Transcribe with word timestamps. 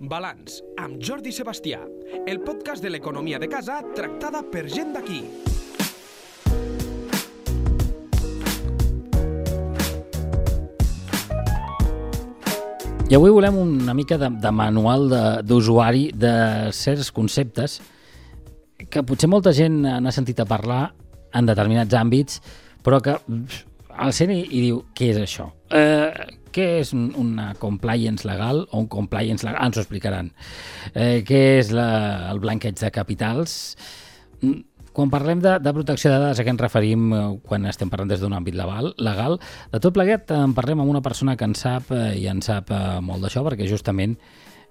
Balanç, 0.00 0.60
amb 0.78 1.00
Jordi 1.02 1.32
Sebastià, 1.34 1.80
el 2.30 2.40
podcast 2.46 2.84
de 2.84 2.92
l'economia 2.92 3.38
de 3.42 3.48
casa 3.50 3.80
tractada 3.96 4.44
per 4.52 4.66
gent 4.70 4.94
d'aquí. 4.94 5.22
I 13.08 13.16
avui 13.16 13.30
volem 13.32 13.56
una 13.56 13.94
mica 13.96 14.18
de, 14.20 14.28
de 14.28 14.50
manual 14.52 15.08
de- 15.08 15.42
d'usuari 15.48 16.10
de, 16.12 16.28
de 16.28 16.72
certs 16.76 17.08
conceptes 17.16 17.78
que 18.92 19.02
potser 19.02 19.30
molta 19.32 19.52
gent 19.56 19.80
n'ha 19.82 20.12
sentit 20.12 20.38
a 20.44 20.46
parlar 20.48 20.90
en 21.34 21.48
determinats 21.48 21.96
àmbits, 21.96 22.42
però 22.84 23.00
que 23.04 23.16
el 23.98 24.12
sent 24.14 24.30
i, 24.34 24.42
i 24.44 24.60
diu, 24.68 24.82
què 24.94 25.08
és 25.14 25.22
això? 25.24 25.48
Eh, 25.74 26.12
què 26.52 26.80
és 26.80 26.92
un- 26.92 27.12
una 27.16 27.54
compliance 27.54 28.26
legal 28.28 28.66
o 28.70 28.78
un 28.80 28.88
compliance 28.88 29.44
legal? 29.46 29.60
Ah, 29.62 29.66
ens 29.66 29.76
ho 29.76 29.80
explicaran. 29.84 30.32
Eh, 30.94 31.22
què 31.26 31.58
és 31.58 31.70
la, 31.72 32.30
el 32.32 32.40
blanqueig 32.40 32.78
de 32.80 32.90
capitals? 32.90 33.76
Mm, 34.42 34.64
Quan 34.98 35.10
parlem 35.12 35.38
de, 35.38 35.52
de 35.62 35.70
protecció 35.76 36.10
de 36.10 36.16
dades, 36.18 36.40
a 36.40 36.42
què 36.42 36.50
ens 36.50 36.60
referim 36.60 37.12
eh, 37.14 37.18
quan 37.46 37.66
estem 37.70 37.86
parlant 37.92 38.08
des 38.10 38.18
d'un 38.18 38.32
àmbit 38.34 38.56
legal, 38.58 38.88
legal? 38.98 39.36
De 39.70 39.78
tot 39.78 39.94
plegat 39.94 40.32
en 40.34 40.56
parlem 40.56 40.80
amb 40.82 40.90
una 40.90 41.02
persona 41.04 41.36
que 41.38 41.46
en 41.46 41.54
sap 41.54 41.92
eh, 41.94 42.16
i 42.18 42.26
en 42.26 42.42
sap 42.42 42.72
eh, 42.74 42.98
molt 43.04 43.22
d'això 43.22 43.44
perquè 43.46 43.68
justament 43.70 44.16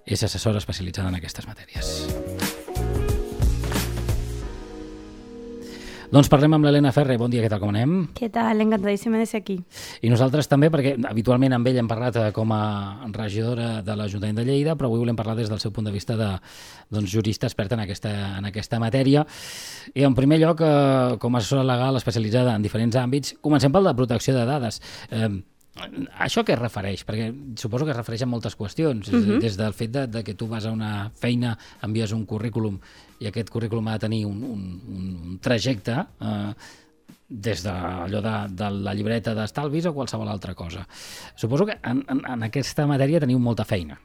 és 0.06 0.24
assessora 0.28 0.60
especialitzada 0.60 1.08
en 1.14 1.16
aquestes 1.22 1.48
matèries. 1.48 3.17
Doncs 6.08 6.30
parlem 6.32 6.54
amb 6.56 6.64
l'Helena 6.64 6.94
Ferre. 6.96 7.18
Bon 7.20 7.28
dia, 7.28 7.42
què 7.44 7.50
tal, 7.52 7.60
com 7.60 7.74
anem? 7.74 7.96
Què 8.16 8.30
tal? 8.32 8.62
Encantadíssima 8.64 9.20
de 9.20 9.26
ser 9.28 9.42
aquí. 9.42 9.58
I 10.00 10.08
nosaltres 10.08 10.48
també, 10.48 10.70
perquè 10.72 10.94
habitualment 11.10 11.58
amb 11.58 11.68
ell 11.68 11.82
hem 11.82 11.90
parlat 11.90 12.16
eh, 12.22 12.30
com 12.36 12.54
a 12.56 12.62
regidora 13.12 13.82
de 13.84 13.98
l'Ajuntament 14.00 14.40
de 14.40 14.46
Lleida, 14.48 14.78
però 14.80 14.88
avui 14.88 15.02
volem 15.02 15.20
parlar 15.20 15.36
des 15.36 15.52
del 15.52 15.60
seu 15.60 15.74
punt 15.76 15.90
de 15.90 15.92
vista 15.92 16.16
de 16.16 16.30
doncs, 16.96 17.12
jurista 17.12 17.50
experta 17.52 17.76
en 17.76 17.84
aquesta, 17.84 18.14
en 18.40 18.48
aquesta 18.48 18.80
matèria. 18.80 19.26
I 20.00 20.08
en 20.08 20.16
primer 20.16 20.40
lloc, 20.46 20.64
eh, 20.64 21.20
com 21.20 21.36
a 21.36 21.44
assessora 21.44 21.68
legal 21.68 22.00
especialitzada 22.00 22.56
en 22.56 22.64
diferents 22.64 22.96
àmbits, 23.04 23.36
comencem 23.44 23.76
pel 23.76 23.92
de 23.92 23.96
protecció 24.00 24.38
de 24.38 24.48
dades. 24.48 24.80
Eh, 25.12 25.28
això 26.18 26.44
què 26.44 26.56
es 26.56 26.60
refereix? 26.60 27.06
Perquè 27.06 27.28
suposo 27.60 27.86
que 27.86 27.92
es 27.92 27.98
refereix 27.98 28.24
a 28.24 28.30
moltes 28.30 28.58
qüestions, 28.58 29.10
uh 29.10 29.14
-huh. 29.14 29.40
des 29.40 29.58
del 29.58 29.74
fet 29.74 29.92
de, 29.92 30.08
de 30.08 30.24
que 30.24 30.34
tu 30.34 30.48
vas 30.48 30.66
a 30.66 30.72
una 30.72 31.12
feina, 31.14 31.58
envies 31.82 32.12
un 32.12 32.26
currículum 32.26 32.80
i 33.20 33.28
aquest 33.28 33.50
currículum 33.50 33.88
ha 33.88 33.94
de 33.94 34.00
tenir 34.00 34.26
un, 34.26 34.44
un, 34.44 34.82
un 34.88 35.40
trajecte 35.42 36.06
eh, 36.22 36.54
des 37.28 37.62
de 37.64 37.70
allò 37.70 38.22
de, 38.22 38.56
de 38.56 38.70
la 38.72 38.94
llibreta 38.96 39.34
d'estalvis 39.36 39.90
o 39.90 39.94
qualsevol 39.94 40.30
altra 40.32 40.54
cosa. 40.56 40.86
Suposo 41.36 41.66
que 41.66 41.76
en, 41.84 42.04
en, 42.08 42.22
en 42.24 42.44
aquesta 42.48 42.86
matèria 42.88 43.20
teniu 43.20 43.40
molta 43.40 43.66
feina. 43.68 43.98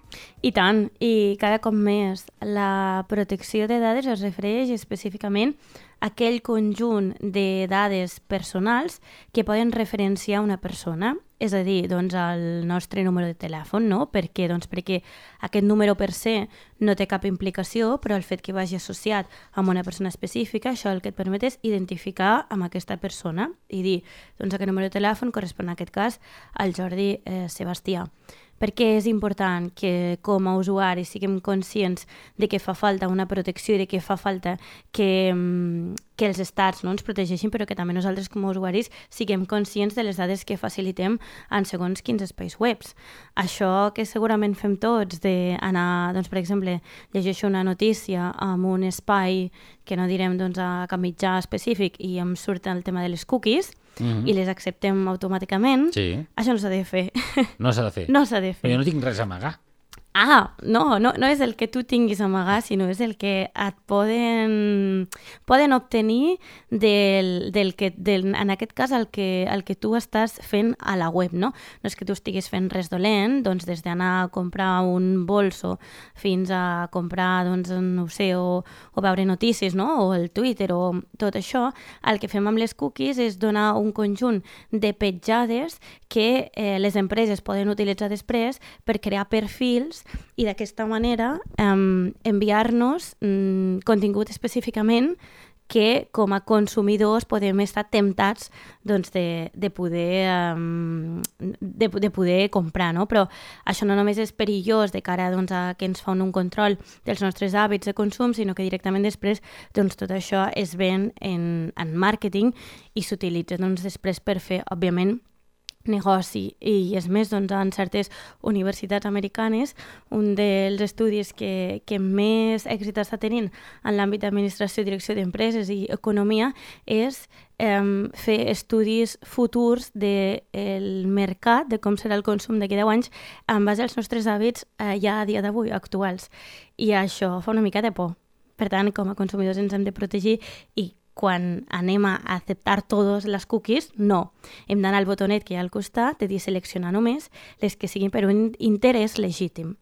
I 0.42 0.50
tant, 0.52 0.88
i 0.98 1.38
cada 1.40 1.60
cop 1.62 1.74
més. 1.74 2.26
La 2.42 3.04
protecció 3.08 3.68
de 3.70 3.78
dades 3.78 4.10
es 4.10 4.24
refereix 4.24 4.72
específicament 4.74 5.54
a 6.00 6.10
aquell 6.10 6.40
conjunt 6.42 7.12
de 7.22 7.68
dades 7.70 8.18
personals 8.18 8.98
que 9.30 9.46
poden 9.46 9.70
referenciar 9.70 10.42
una 10.42 10.58
persona, 10.58 11.14
és 11.42 11.54
a 11.58 11.64
dir, 11.66 11.88
doncs, 11.90 12.14
el 12.14 12.68
nostre 12.70 13.02
número 13.02 13.26
de 13.26 13.34
telèfon, 13.34 13.88
no? 13.90 14.06
Per 14.14 14.28
què? 14.30 14.46
Doncs 14.50 14.68
perquè 14.70 15.00
aquest 15.42 15.66
número 15.66 15.96
per 15.98 16.12
se 16.14 16.46
no 16.78 16.94
té 16.98 17.08
cap 17.10 17.26
implicació, 17.26 17.96
però 18.02 18.14
el 18.14 18.26
fet 18.26 18.44
que 18.46 18.54
vagi 18.54 18.78
associat 18.78 19.26
amb 19.58 19.72
una 19.72 19.82
persona 19.82 20.12
específica, 20.12 20.70
això 20.70 20.92
el 20.94 21.02
que 21.02 21.10
et 21.10 21.18
permet 21.18 21.42
és 21.48 21.58
identificar 21.66 22.46
amb 22.48 22.68
aquesta 22.68 22.98
persona 23.02 23.50
i 23.68 23.82
dir, 23.82 23.98
doncs 24.38 24.54
aquest 24.54 24.70
número 24.70 24.86
de 24.86 24.94
telèfon 24.94 25.34
correspon 25.34 25.66
en 25.66 25.74
aquest 25.74 25.90
cas 25.90 26.20
al 26.54 26.76
Jordi 26.78 27.16
eh, 27.24 27.48
Sebastià. 27.50 28.06
Per 28.06 28.41
què 28.70 28.92
és 28.94 29.08
important 29.10 29.66
que 29.74 30.18
com 30.22 30.46
a 30.46 30.54
usuaris 30.54 31.10
siguem 31.10 31.40
conscients 31.42 32.06
de 32.38 32.46
que 32.46 32.60
fa 32.62 32.76
falta 32.78 33.08
una 33.10 33.26
protecció 33.26 33.74
i 33.74 33.82
de 33.82 33.88
que 33.90 33.98
fa 34.00 34.14
falta 34.16 34.54
que, 34.92 35.32
mm, 35.34 35.96
que 36.16 36.28
els 36.30 36.38
estats 36.38 36.84
no 36.84 36.92
ens 36.92 37.02
protegeixin, 37.02 37.50
però 37.50 37.66
que 37.66 37.74
també 37.74 37.92
nosaltres 37.92 38.28
com 38.28 38.44
a 38.44 38.50
usuaris 38.54 38.90
siguem 39.10 39.46
conscients 39.46 39.96
de 39.96 40.04
les 40.04 40.16
dades 40.16 40.44
que 40.44 40.56
facilitem 40.56 41.18
en 41.50 41.64
segons 41.64 42.02
quins 42.02 42.22
espais 42.22 42.60
webs. 42.60 42.94
Això 43.34 43.92
que 43.94 44.06
segurament 44.06 44.54
fem 44.54 44.76
tots 44.76 45.18
d'anar, 45.18 46.14
doncs, 46.14 46.28
per 46.28 46.38
exemple, 46.38 46.80
llegeixo 47.12 47.48
una 47.48 47.64
notícia 47.64 48.30
amb 48.38 48.66
un 48.66 48.84
espai 48.84 49.50
que 49.84 49.96
no 49.96 50.06
direm 50.06 50.38
doncs, 50.38 50.58
a 50.58 50.86
cap 50.88 51.00
mitjà 51.00 51.38
específic 51.38 51.98
i 51.98 52.18
em 52.18 52.36
surt 52.36 52.66
el 52.66 52.84
tema 52.84 53.02
de 53.02 53.08
les 53.08 53.24
cookies 53.24 53.72
Mhm. 53.98 54.26
i 54.28 54.32
les 54.34 54.48
acceptem 54.48 55.06
automàticament, 55.08 55.90
Sí. 55.92 56.24
això 56.36 56.52
no 56.52 56.58
s'ha 56.58 56.68
de 56.70 56.84
fer. 56.84 57.10
No 57.58 57.72
s'ha 57.72 57.84
de 57.84 57.90
fer. 57.90 58.06
no 58.14 58.24
s'ha 58.26 58.40
de 58.40 58.52
fer. 58.54 58.62
Però 58.70 58.72
jo 58.74 58.78
no 58.78 58.84
tinc 58.84 59.02
res 59.04 59.20
a 59.20 59.24
amagar. 59.24 59.58
Ah, 60.14 60.56
no, 60.60 60.98
no, 60.98 61.14
no 61.16 61.26
és 61.26 61.40
el 61.40 61.54
que 61.56 61.70
tu 61.72 61.86
tinguis 61.88 62.20
a 62.20 62.26
amagar, 62.26 62.58
sinó 62.60 62.84
és 62.92 62.98
el 63.00 63.14
que 63.16 63.46
et 63.48 63.76
poden, 63.88 65.08
poden 65.48 65.72
obtenir 65.72 66.36
del, 66.68 67.48
del 67.50 67.72
que, 67.80 67.94
del, 67.96 68.26
en 68.36 68.52
aquest 68.52 68.74
cas, 68.76 68.92
el 68.92 69.06
que, 69.08 69.46
el 69.48 69.64
que 69.64 69.72
tu 69.72 69.94
estàs 69.96 70.34
fent 70.44 70.74
a 70.84 70.98
la 71.00 71.08
web, 71.08 71.32
no? 71.32 71.54
No 71.56 71.88
és 71.88 71.96
que 71.96 72.04
tu 72.04 72.12
estiguis 72.12 72.50
fent 72.52 72.68
res 72.68 72.92
dolent, 72.92 73.38
doncs 73.46 73.64
des 73.64 73.80
d'anar 73.80 74.10
a 74.18 74.28
comprar 74.28 74.82
un 74.84 75.24
bolso 75.24 75.78
fins 76.12 76.52
a 76.52 76.90
comprar, 76.92 77.46
doncs, 77.48 77.72
no 77.72 78.04
sé, 78.12 78.34
o, 78.36 78.66
o 78.92 79.06
veure 79.06 79.24
notícies, 79.24 79.72
no? 79.72 79.88
O 80.04 80.12
el 80.12 80.28
Twitter 80.28 80.74
o 80.76 80.92
tot 81.16 81.40
això, 81.40 81.70
el 82.04 82.20
que 82.20 82.28
fem 82.28 82.52
amb 82.52 82.60
les 82.60 82.76
cookies 82.76 83.16
és 83.16 83.40
donar 83.40 83.70
un 83.80 83.96
conjunt 83.96 84.42
de 84.76 84.92
petjades 84.92 85.80
que 86.12 86.52
eh, 86.52 86.76
les 86.76 87.00
empreses 87.00 87.40
poden 87.40 87.72
utilitzar 87.72 88.12
després 88.12 88.60
per 88.84 89.00
crear 89.00 89.30
perfils 89.32 90.01
i 90.36 90.46
d'aquesta 90.48 90.86
manera 90.86 91.36
eh, 91.56 92.12
enviar-nos 92.28 93.14
mm, 93.20 93.82
contingut 93.88 94.30
específicament 94.30 95.16
que 95.72 96.08
com 96.12 96.34
a 96.34 96.42
consumidors 96.44 97.24
podem 97.24 97.62
estar 97.64 97.86
temptats 97.88 98.50
doncs, 98.84 99.08
de, 99.10 99.48
de, 99.54 99.70
poder, 99.70 100.28
um, 100.52 101.22
de, 101.40 101.88
de 101.88 102.10
poder 102.10 102.50
comprar, 102.50 102.92
no? 102.92 103.06
però 103.08 103.24
això 103.64 103.88
no 103.88 103.96
només 103.96 104.20
és 104.20 104.34
perillós 104.36 104.92
de 104.92 105.00
cara 105.00 105.30
doncs, 105.32 105.48
a 105.48 105.72
que 105.80 105.88
ens 105.88 106.04
fan 106.04 106.20
un 106.20 106.28
control 106.28 106.76
dels 107.08 107.24
nostres 107.24 107.56
hàbits 107.56 107.88
de 107.88 107.96
consum, 107.96 108.36
sinó 108.36 108.52
que 108.52 108.68
directament 108.68 109.08
després 109.08 109.40
doncs, 109.72 109.96
tot 109.96 110.12
això 110.12 110.50
es 110.52 110.76
ven 110.76 111.08
en, 111.24 111.72
en 111.72 111.96
màrqueting 111.96 112.52
i 112.92 113.08
s'utilitza 113.08 113.56
doncs, 113.56 113.80
després 113.80 114.20
per 114.20 114.40
fer, 114.44 114.60
òbviament, 114.68 115.22
negoci 115.88 116.44
i 116.60 116.94
és 116.98 117.08
més 117.08 117.30
doncs, 117.32 117.52
en 117.52 117.72
certes 117.74 118.10
universitats 118.42 119.06
americanes 119.06 119.74
un 120.10 120.34
dels 120.38 120.80
estudis 120.84 121.32
que, 121.32 121.82
que 121.86 121.98
més 121.98 122.66
èxit 122.66 122.98
està 123.02 123.18
tenint 123.18 123.50
en 123.84 123.96
l'àmbit 123.96 124.22
d'administració, 124.22 124.84
direcció 124.84 125.16
d'empreses 125.18 125.70
i 125.72 125.86
economia 125.90 126.52
és 126.86 127.26
eh, 127.58 127.82
fer 128.14 128.38
estudis 128.50 129.18
futurs 129.22 129.90
del 129.94 130.42
de 130.52 131.08
mercat, 131.08 131.68
de 131.68 131.78
com 131.78 131.96
serà 131.96 132.18
el 132.18 132.26
consum 132.26 132.58
d'aquí 132.60 132.78
10 132.78 132.94
anys 132.94 133.12
en 133.48 133.66
base 133.68 133.82
als 133.82 133.96
nostres 133.96 134.26
hàbits 134.26 134.66
eh, 134.78 134.98
ja 135.02 135.20
a 135.20 135.26
dia 135.28 135.42
d'avui, 135.42 135.70
actuals. 135.70 136.30
I 136.76 136.92
això 136.98 137.38
fa 137.42 137.52
una 137.52 137.62
mica 137.62 137.82
de 137.82 137.92
por. 137.92 138.16
Per 138.56 138.68
tant, 138.70 138.92
com 138.94 139.08
a 139.10 139.16
consumidors 139.18 139.58
ens 139.58 139.72
hem 139.74 139.84
de 139.84 139.94
protegir 139.94 140.38
i 140.76 140.92
quan 141.14 141.66
anem 141.68 142.06
a 142.08 142.16
acceptar 142.36 142.80
totes 142.82 143.26
les 143.28 143.46
cookies, 143.46 143.90
no. 143.96 144.32
Hem 144.68 144.80
d'anar 144.82 145.02
al 145.02 145.08
botonet 145.08 145.44
que 145.44 145.54
hi 145.54 145.60
ha 145.60 145.64
al 145.64 145.72
costat, 145.74 146.18
de 146.20 146.28
dir 146.30 146.40
seleccionar 146.40 146.92
només 146.92 147.30
les 147.60 147.76
que 147.76 147.90
siguin 147.90 148.10
per 148.10 148.24
un 148.26 148.52
interès 148.58 149.18
legítim. 149.18 149.76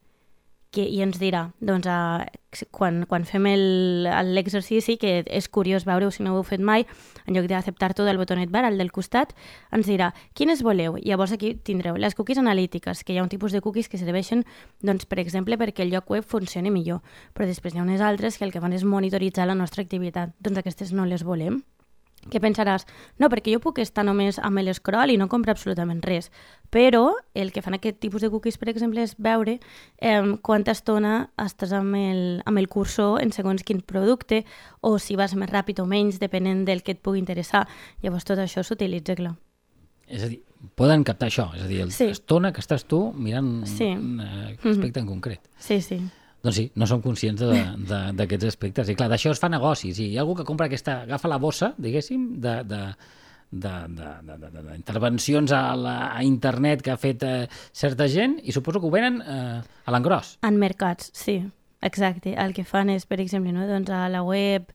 Que, 0.71 0.85
I 0.87 1.01
ens 1.03 1.17
dirà, 1.19 1.49
doncs, 1.59 1.87
a, 1.91 2.23
quan, 2.71 3.01
quan 3.03 3.25
fem 3.27 3.43
l'exercici, 3.43 4.95
que 4.95 5.17
és 5.27 5.49
curiós 5.51 5.83
veure-ho 5.83 6.13
si 6.15 6.23
no 6.23 6.31
ho 6.31 6.37
heu 6.39 6.45
fet 6.47 6.63
mai, 6.63 6.85
en 7.25 7.35
lloc 7.35 7.49
d'acceptar 7.51 7.89
tot 7.97 8.07
el 8.07 8.19
botonet 8.21 8.53
verd, 8.53 8.69
el 8.69 8.79
del 8.79 8.93
costat, 8.95 9.33
ens 9.75 9.89
dirà 9.91 10.13
quines 10.33 10.63
voleu. 10.63 10.95
I 10.95 11.11
llavors 11.11 11.35
aquí 11.35 11.57
tindreu 11.59 11.99
les 11.99 12.15
cookies 12.15 12.39
analítiques, 12.39 13.03
que 13.03 13.11
hi 13.11 13.19
ha 13.19 13.27
un 13.27 13.33
tipus 13.33 13.51
de 13.51 13.59
cookies 13.59 13.91
que 13.91 13.99
serveixen, 13.99 14.45
doncs, 14.79 15.03
per 15.11 15.19
exemple, 15.19 15.59
perquè 15.59 15.83
el 15.83 15.91
lloc 15.91 16.07
web 16.15 16.23
funcioni 16.23 16.71
millor. 16.71 17.03
Però 17.35 17.49
després 17.49 17.75
hi 17.75 17.83
ha 17.83 17.85
unes 17.87 17.99
altres 17.99 18.39
que 18.39 18.47
el 18.47 18.55
que 18.55 18.63
fan 18.63 18.71
és 18.71 18.87
monitoritzar 18.87 19.51
la 19.51 19.59
nostra 19.59 19.83
activitat. 19.83 20.31
Doncs 20.39 20.63
aquestes 20.63 20.95
no 20.95 21.03
les 21.03 21.27
volem. 21.27 21.59
Què 22.29 22.37
pensaràs? 22.39 22.85
No, 23.17 23.29
perquè 23.29 23.49
jo 23.55 23.59
puc 23.59 23.79
estar 23.81 24.03
només 24.05 24.37
amb 24.37 24.59
l'escroll 24.61 25.09
i 25.09 25.17
no 25.17 25.25
comprar 25.27 25.55
absolutament 25.55 26.03
res. 26.05 26.29
Però 26.69 27.15
el 27.33 27.49
que 27.51 27.63
fan 27.65 27.73
aquest 27.73 27.97
tipus 27.99 28.21
de 28.21 28.29
cookies, 28.29 28.59
per 28.61 28.69
exemple, 28.69 29.01
és 29.01 29.15
veure 29.17 29.57
eh, 29.97 30.21
quanta 30.45 30.71
estona 30.71 31.31
estàs 31.41 31.73
amb 31.73 31.95
el, 31.97 32.21
amb 32.45 32.61
el 32.61 32.67
cursor 32.69 33.21
en 33.23 33.31
segons 33.33 33.63
quin 33.65 33.81
producte 33.81 34.43
o 34.81 34.99
si 34.99 35.15
vas 35.17 35.33
més 35.35 35.49
ràpid 35.49 35.81
o 35.81 35.87
menys, 35.89 36.19
depenent 36.21 36.63
del 36.69 36.83
que 36.83 36.93
et 36.93 37.01
pugui 37.01 37.19
interessar. 37.19 37.65
Llavors 38.03 38.23
tot 38.29 38.37
això 38.37 38.61
s'utilitza, 38.63 39.15
clar. 39.17 39.33
És 40.11 40.23
a 40.23 40.27
dir, 40.29 40.41
poden 40.75 41.03
captar 41.07 41.29
això, 41.31 41.49
és 41.55 41.61
a 41.63 41.67
dir, 41.67 41.85
Sí. 41.91 42.07
l'estona 42.11 42.51
que 42.53 42.61
estàs 42.61 42.85
tu 42.85 43.13
mirant 43.15 43.65
Sí. 43.65 43.85
un 43.95 44.19
eh, 44.21 44.57
aspecte 44.63 44.99
en 44.99 45.07
concret. 45.07 45.41
Sí, 45.57 45.81
sí. 45.81 45.99
Doncs 46.41 46.57
sí, 46.57 46.65
no 46.75 46.87
som 46.89 47.01
conscients 47.03 47.41
d'aquests 48.17 48.49
aspectes. 48.49 48.89
I 48.89 48.97
clar, 48.97 49.09
d'això 49.11 49.33
es 49.35 49.41
fa 49.41 49.49
negocis. 49.51 49.99
I 50.01 50.11
hi 50.11 50.17
ha 50.17 50.25
algú 50.25 50.35
que 50.39 50.47
compra 50.47 50.65
aquesta, 50.69 51.01
agafa 51.05 51.29
la 51.29 51.37
bossa, 51.41 51.73
diguéssim, 51.77 52.41
de, 52.41 52.55
de, 52.65 52.81
d'intervencions 53.51 55.51
a, 55.51 55.75
la, 55.75 56.15
a 56.15 56.23
internet 56.23 56.81
que 56.81 56.91
ha 56.93 56.97
fet 56.97 57.23
eh, 57.27 57.47
certa 57.75 58.07
gent 58.09 58.39
i 58.41 58.51
suposo 58.55 58.79
que 58.79 58.87
ho 58.87 58.93
venen 58.93 59.21
eh, 59.21 59.61
a 59.61 59.93
l'engròs. 59.93 60.37
En 60.47 60.57
mercats, 60.61 61.11
sí, 61.13 61.41
exacte. 61.83 62.33
El 62.39 62.53
que 62.57 62.63
fan 62.65 62.89
és, 62.93 63.05
per 63.05 63.19
exemple, 63.21 63.51
no? 63.53 63.67
doncs 63.69 63.91
a 63.93 64.07
la 64.09 64.23
web, 64.25 64.71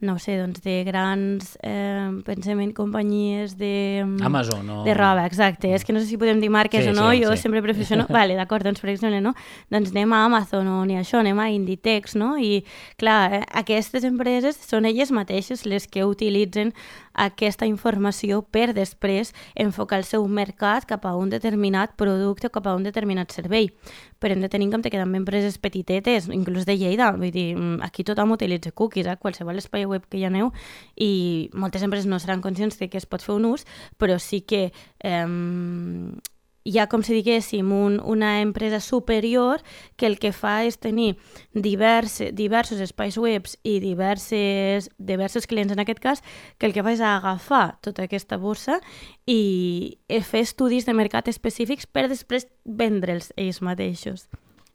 no 0.00 0.18
sé, 0.18 0.36
doncs 0.36 0.60
de 0.60 0.84
grans, 0.84 1.54
eh, 1.62 2.10
pensem 2.26 2.60
en 2.60 2.72
companyies 2.76 3.56
de... 3.56 4.04
Amazon 4.22 4.68
o... 4.68 4.82
De 4.84 4.92
roba, 4.92 5.24
exacte. 5.24 5.70
És 5.72 5.86
que 5.88 5.94
no 5.96 6.02
sé 6.02 6.06
si 6.10 6.18
podem 6.20 6.40
dir 6.42 6.50
marques 6.52 6.84
Sí, 6.84 6.90
o 6.90 6.92
no, 6.92 7.08
sí, 7.14 7.22
jo 7.24 7.32
sí. 7.32 7.46
sempre 7.46 7.62
prefereixo 7.64 7.96
no. 7.96 8.04
Vale, 8.12 8.36
d'acord, 8.36 8.66
doncs 8.66 8.82
per 8.84 8.92
exemple, 8.92 9.22
no? 9.24 9.32
Doncs 9.72 9.94
anem 9.94 10.12
a 10.12 10.24
Amazon 10.28 10.68
o 10.68 10.82
ni 10.84 10.98
això, 11.00 11.22
anem 11.24 11.40
a 11.40 11.48
Inditex, 11.54 12.14
no? 12.20 12.34
I 12.36 12.60
clar, 13.00 13.40
eh, 13.40 13.42
aquestes 13.56 14.04
empreses 14.04 14.60
són 14.68 14.84
elles 14.84 15.14
mateixes 15.16 15.64
les 15.64 15.88
que 15.88 16.04
utilitzen 16.04 16.74
aquesta 17.16 17.66
informació 17.66 18.42
per 18.42 18.72
després 18.76 19.32
enfocar 19.54 19.98
el 19.98 20.04
seu 20.04 20.26
mercat 20.28 20.86
cap 20.86 21.06
a 21.08 21.14
un 21.16 21.30
determinat 21.32 21.96
producte 21.96 22.46
o 22.46 22.54
cap 22.54 22.68
a 22.68 22.76
un 22.76 22.86
determinat 22.86 23.32
servei. 23.32 23.70
Però 24.20 24.32
hem 24.32 24.44
de 24.44 24.50
tenir 24.52 24.68
en 24.68 24.76
compte 24.76 24.92
que 24.92 25.00
també 25.00 25.18
empreses 25.18 25.58
petitetes, 25.58 26.28
inclús 26.32 26.68
de 26.68 26.76
Lleida, 26.76 27.10
vull 27.16 27.32
dir, 27.32 27.56
mm, 27.56 27.82
aquí 27.82 28.04
tothom 28.04 28.36
utilitza 28.36 28.72
cookies, 28.72 29.06
eh? 29.06 29.16
qualsevol 29.16 29.58
espai 29.58 29.86
web 29.86 30.06
que 30.08 30.18
hi 30.18 30.24
aneu, 30.24 30.52
i 30.96 31.50
moltes 31.52 31.82
empreses 31.82 32.06
no 32.06 32.18
seran 32.18 32.42
conscients 32.42 32.78
de 32.78 32.88
que 32.88 32.98
es 32.98 33.06
pot 33.06 33.22
fer 33.22 33.34
un 33.34 33.44
ús, 33.52 33.66
però 33.98 34.18
sí 34.18 34.42
que 34.42 34.72
eh, 35.00 35.26
hi 36.66 36.80
ha, 36.80 36.88
com 36.90 37.04
si 37.06 37.14
diguéssim, 37.14 37.70
un, 37.72 38.00
una 38.02 38.40
empresa 38.42 38.80
superior 38.82 39.62
que 39.96 40.08
el 40.10 40.18
que 40.18 40.32
fa 40.34 40.64
és 40.66 40.80
tenir 40.82 41.14
diverse, 41.54 42.32
diversos 42.34 42.82
espais 42.82 43.16
webs 43.22 43.54
i 43.62 43.78
diverses, 43.80 44.90
diversos 44.98 45.46
clients 45.46 45.76
en 45.76 45.84
aquest 45.84 46.02
cas, 46.02 46.24
que 46.58 46.66
el 46.66 46.74
que 46.74 46.82
fa 46.82 46.96
és 46.96 47.04
agafar 47.04 47.78
tota 47.86 48.08
aquesta 48.08 48.40
bossa 48.42 48.80
i 49.30 49.98
fer 50.26 50.42
estudis 50.42 50.88
de 50.90 50.96
mercat 50.98 51.30
específics 51.30 51.86
per 51.86 52.08
després 52.10 52.50
vendre'ls 52.64 53.30
ells 53.38 53.62
mateixos. 53.62 54.26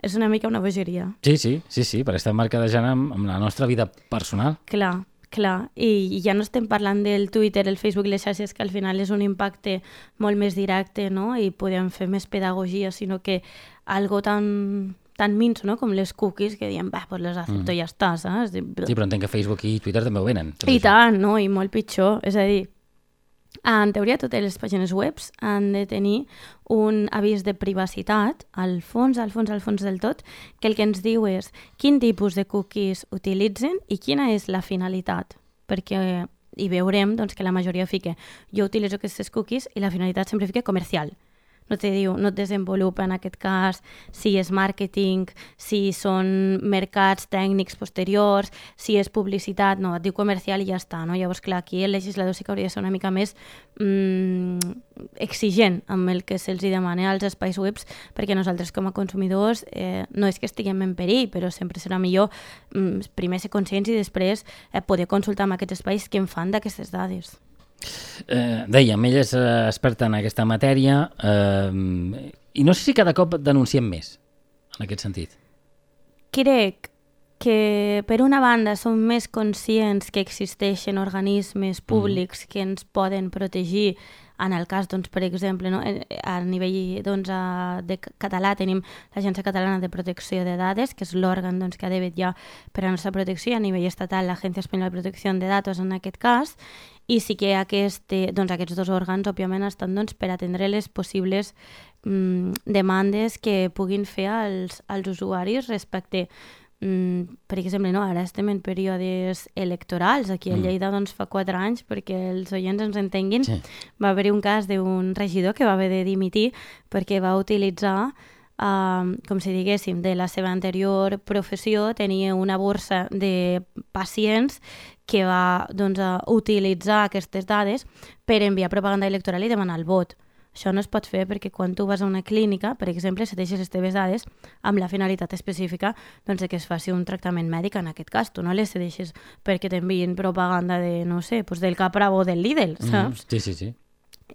És 0.02 0.16
una 0.18 0.32
mica 0.32 0.48
una 0.50 0.64
bogeria. 0.64 1.12
Sí, 1.22 1.38
sí, 1.38 1.60
sí, 1.68 1.84
sí, 1.86 2.02
per 2.04 2.16
estar 2.18 2.34
mercadejant 2.34 2.88
amb, 2.88 3.12
amb 3.20 3.28
la 3.30 3.38
nostra 3.38 3.68
vida 3.70 3.86
personal. 4.10 4.58
Clar, 4.66 5.04
clar. 5.32 5.72
I 5.76 6.22
ja 6.24 6.36
no 6.38 6.46
estem 6.46 6.68
parlant 6.70 7.02
del 7.08 7.30
Twitter, 7.32 7.68
el 7.68 7.80
Facebook, 7.82 8.10
les 8.12 8.26
xarxes, 8.28 8.54
que 8.54 8.64
al 8.64 8.72
final 8.74 9.00
és 9.02 9.10
un 9.10 9.24
impacte 9.26 9.80
molt 10.22 10.38
més 10.38 10.58
directe, 10.60 11.10
no? 11.10 11.32
I 11.40 11.50
podem 11.52 11.90
fer 11.90 12.10
més 12.12 12.28
pedagogia, 12.28 12.92
sinó 12.92 13.22
que 13.24 13.42
algo 13.86 14.22
tan 14.22 14.96
tan 15.22 15.38
minso, 15.38 15.68
no? 15.68 15.76
com 15.78 15.92
les 15.94 16.16
cookies, 16.18 16.56
que 16.58 16.66
diem, 16.66 16.88
va, 16.90 17.04
pues 17.10 17.22
les 17.22 17.38
acepto 17.38 17.70
mm. 17.70 17.76
i 17.76 17.78
ja 17.78 17.86
està, 17.86 18.16
saps? 18.18 18.56
Sí, 18.56 18.96
però 18.96 19.06
entenc 19.06 19.28
que 19.28 19.30
Facebook 19.30 19.62
i 19.70 19.76
Twitter 19.84 20.02
també 20.08 20.18
ho 20.18 20.26
venen. 20.26 20.56
I 20.66 20.80
això. 20.80 20.82
tant, 20.88 21.20
no? 21.22 21.36
I 21.38 21.46
molt 21.52 21.70
pitjor. 21.70 22.24
És 22.26 22.38
a 22.40 22.46
dir, 22.50 22.64
en 23.64 23.94
teoria 23.94 24.18
totes 24.18 24.42
les 24.42 24.58
pàgines 24.58 24.94
webs 24.94 25.32
han 25.40 25.72
de 25.76 25.86
tenir 25.86 26.26
un 26.70 27.08
avís 27.12 27.44
de 27.46 27.54
privacitat 27.54 28.46
al 28.54 28.82
fons, 28.82 29.20
al 29.22 29.32
fons, 29.32 29.52
al 29.52 29.62
fons 29.62 29.84
del 29.86 30.00
tot, 30.02 30.24
que 30.60 30.68
el 30.68 30.76
que 30.76 30.88
ens 30.88 31.04
diu 31.06 31.28
és 31.30 31.52
quin 31.78 32.00
tipus 32.02 32.36
de 32.36 32.46
cookies 32.46 33.06
utilitzen 33.12 33.78
i 33.88 34.00
quina 34.02 34.32
és 34.34 34.50
la 34.50 34.64
finalitat. 34.66 35.38
Perquè 35.70 36.26
hi 36.58 36.70
veurem 36.70 37.16
doncs, 37.16 37.36
que 37.36 37.46
la 37.46 37.54
majoria 37.56 37.88
fica 37.88 38.18
jo 38.52 38.66
utilitzo 38.66 38.98
aquestes 38.98 39.30
cookies 39.30 39.70
i 39.76 39.80
la 39.80 39.92
finalitat 39.92 40.30
sempre 40.30 40.50
fica 40.50 40.66
comercial 40.66 41.14
no 41.72 41.80
te 41.80 41.90
diu, 41.94 42.18
no 42.20 42.30
et 42.30 42.38
desenvolupa 42.38 43.06
en 43.08 43.16
aquest 43.16 43.38
cas 43.42 43.82
si 44.12 44.36
és 44.40 44.52
màrqueting, 44.52 45.30
si 45.56 45.94
són 45.96 46.60
mercats 46.62 47.30
tècnics 47.32 47.78
posteriors, 47.80 48.52
si 48.76 48.98
és 49.00 49.10
publicitat, 49.10 49.80
no, 49.82 49.96
et 49.96 50.04
diu 50.04 50.16
comercial 50.16 50.62
i 50.62 50.68
ja 50.70 50.78
està, 50.78 51.06
no? 51.08 51.16
Llavors, 51.16 51.42
clar, 51.42 51.62
aquí 51.64 51.86
el 51.86 51.96
legislador 51.96 52.36
sí 52.36 52.44
que 52.44 52.52
hauria 52.52 52.68
de 52.68 52.74
ser 52.74 52.84
una 52.84 52.92
mica 52.92 53.12
més 53.12 53.36
mm, 53.80 54.74
exigent 55.24 55.82
amb 55.92 56.12
el 56.12 56.26
que 56.28 56.38
se'ls 56.42 56.62
demana 56.62 57.10
als 57.12 57.24
espais 57.26 57.58
webs, 57.62 57.88
perquè 58.18 58.36
nosaltres 58.36 58.74
com 58.76 58.90
a 58.90 58.96
consumidors 58.96 59.64
eh, 59.72 60.06
no 60.12 60.28
és 60.28 60.40
que 60.40 60.50
estiguem 60.50 60.84
en 60.84 60.96
perill, 61.00 61.30
però 61.32 61.52
sempre 61.52 61.80
serà 61.80 62.02
millor 62.02 62.30
mm, 62.76 63.14
primer 63.16 63.40
ser 63.40 63.54
conscients 63.54 63.90
i 63.90 63.96
després 63.96 64.44
eh, 64.74 64.84
poder 64.84 65.08
consultar 65.08 65.48
amb 65.48 65.58
aquests 65.58 65.80
espais 65.80 66.10
què 66.12 66.22
en 66.22 66.28
fan 66.28 66.52
d'aquestes 66.52 66.92
dades. 66.92 67.38
Eh, 68.28 68.64
dèiem, 68.70 69.06
ella 69.10 69.24
és 69.26 69.34
eh, 69.34 69.44
experta 69.68 70.06
en 70.06 70.16
aquesta 70.20 70.46
matèria 70.46 71.10
eh, 71.24 72.30
i 72.54 72.64
no 72.68 72.76
sé 72.78 72.92
si 72.92 72.94
cada 72.94 73.16
cop 73.18 73.40
denunciem 73.42 73.88
més 73.90 74.16
en 74.78 74.86
aquest 74.86 75.08
sentit. 75.08 75.38
Crec 76.32 76.92
que 77.42 78.04
per 78.06 78.22
una 78.22 78.40
banda 78.40 78.76
som 78.78 79.00
més 79.10 79.26
conscients 79.28 80.12
que 80.14 80.22
existeixen 80.22 81.00
organismes 81.02 81.82
públics 81.82 82.46
que 82.46 82.62
ens 82.62 82.86
poden 82.86 83.32
protegir 83.34 83.96
en 84.42 84.54
el 84.54 84.66
cas, 84.66 84.88
doncs, 84.90 85.10
per 85.14 85.22
exemple, 85.24 85.70
no, 85.70 85.82
eh, 85.86 86.06
a 86.26 86.40
nivell 86.42 87.02
doncs, 87.06 87.30
a, 87.30 87.82
de 87.86 87.98
ca- 88.02 88.14
català 88.18 88.56
tenim 88.58 88.80
l'Agència 89.16 89.44
Catalana 89.46 89.78
de 89.82 89.90
Protecció 89.90 90.42
de 90.46 90.56
Dades, 90.58 90.96
que 90.98 91.06
és 91.06 91.14
l'òrgan 91.14 91.60
doncs, 91.62 91.78
que 91.78 91.86
ha 91.86 91.92
de 91.94 92.00
vetllar 92.02 92.32
per 92.74 92.82
a 92.82 92.88
la 92.88 92.96
nostra 92.96 93.12
protecció, 93.14 93.54
i 93.54 93.56
a 93.58 93.62
nivell 93.62 93.86
estatal 93.86 94.26
l'Agència 94.26 94.62
Espanyola 94.66 94.90
de 94.90 94.98
Protecció 94.98 95.34
de 95.38 95.46
Datos 95.50 95.78
en 95.80 95.94
aquest 95.94 96.18
cas, 96.18 96.56
i 97.12 97.20
sí 97.20 97.36
que 97.36 97.56
aquest, 97.60 98.06
eh, 98.16 98.32
doncs, 98.32 98.54
aquests 98.56 98.78
dos 98.78 98.90
òrgans, 98.94 99.28
òbviament, 99.28 99.66
estan 99.68 99.96
doncs, 99.98 100.16
per 100.16 100.30
atendre 100.32 100.70
les 100.72 100.88
possibles 100.88 101.54
mm, 102.06 102.64
demandes 102.66 103.38
que 103.38 103.70
puguin 103.74 104.06
fer 104.08 104.30
als, 104.32 104.82
als 104.88 105.12
usuaris 105.12 105.68
respecte 105.68 106.30
Mm, 106.82 107.38
per 107.46 107.60
exemple, 107.60 107.92
no, 107.94 108.02
ara 108.02 108.24
estem 108.26 108.48
en 108.50 108.60
períodes 108.60 109.44
electorals. 109.54 110.32
Aquí 110.34 110.50
a 110.50 110.56
Mm. 110.56 110.64
Lleida 110.64 110.90
doncs, 110.90 111.14
fa 111.14 111.28
quatre 111.28 111.56
anys, 111.56 111.86
perquè 111.86 112.32
els 112.32 112.52
oients 112.52 112.82
ens 112.82 112.98
entenguin, 112.98 113.44
Sí. 113.44 113.62
va 114.02 114.10
haver 114.10 114.32
un 114.32 114.42
cas 114.42 114.66
d'un 114.68 115.14
regidor 115.14 115.54
que 115.54 115.64
va 115.64 115.74
haver 115.74 115.90
de 115.92 116.04
dimitir 116.04 116.54
perquè 116.90 117.22
va 117.22 117.38
utilitzar 117.38 118.16
um, 118.62 119.18
com 119.28 119.40
si 119.40 119.52
diguéssim, 119.52 120.02
de 120.02 120.14
la 120.16 120.28
seva 120.28 120.52
anterior 120.52 121.20
professió, 121.20 121.94
tenia 121.96 122.36
una 122.36 122.58
borsa 122.58 123.08
de 123.10 123.64
pacients 123.92 124.62
que 125.12 125.26
va 125.28 125.68
doncs, 125.76 126.00
utilitzar 126.32 127.04
aquestes 127.06 127.48
dades 127.50 127.88
per 128.26 128.42
enviar 128.46 128.72
propaganda 128.72 129.10
electoral 129.12 129.44
i 129.44 129.52
demanar 129.52 129.80
el 129.80 129.88
vot. 129.88 130.16
Això 130.52 130.74
no 130.76 130.82
es 130.84 130.90
pot 130.92 131.06
fer 131.08 131.24
perquè 131.30 131.48
quan 131.52 131.76
tu 131.76 131.86
vas 131.88 132.02
a 132.02 132.08
una 132.08 132.24
clínica, 132.28 132.74
per 132.76 132.90
exemple, 132.92 133.26
se 133.26 133.38
deixes 133.40 133.60
les 133.60 133.72
teves 133.72 133.96
dades 133.96 134.26
amb 134.68 134.82
la 134.84 134.90
finalitat 134.92 135.32
específica 135.34 135.94
doncs, 136.28 136.44
que 136.52 136.60
es 136.60 136.68
faci 136.68 136.92
un 136.92 137.06
tractament 137.08 137.48
mèdic 137.52 137.78
en 137.80 137.88
aquest 137.92 138.12
cas. 138.12 138.34
Tu 138.36 138.44
no 138.44 138.56
les 138.56 138.72
cedeixes 138.72 139.14
perquè 139.48 139.72
t'enviïn 139.72 140.18
propaganda 140.20 140.80
de, 140.84 141.06
no 141.08 141.22
sé, 141.24 141.46
doncs 141.48 141.64
del 141.64 141.80
Capravo 141.80 142.24
o 142.24 142.28
del 142.28 142.44
Lidl, 142.44 142.76
saps? 142.80 143.24
Mm, 143.24 143.32
sí, 143.32 143.40
sí, 143.40 143.56
sí. 143.56 143.72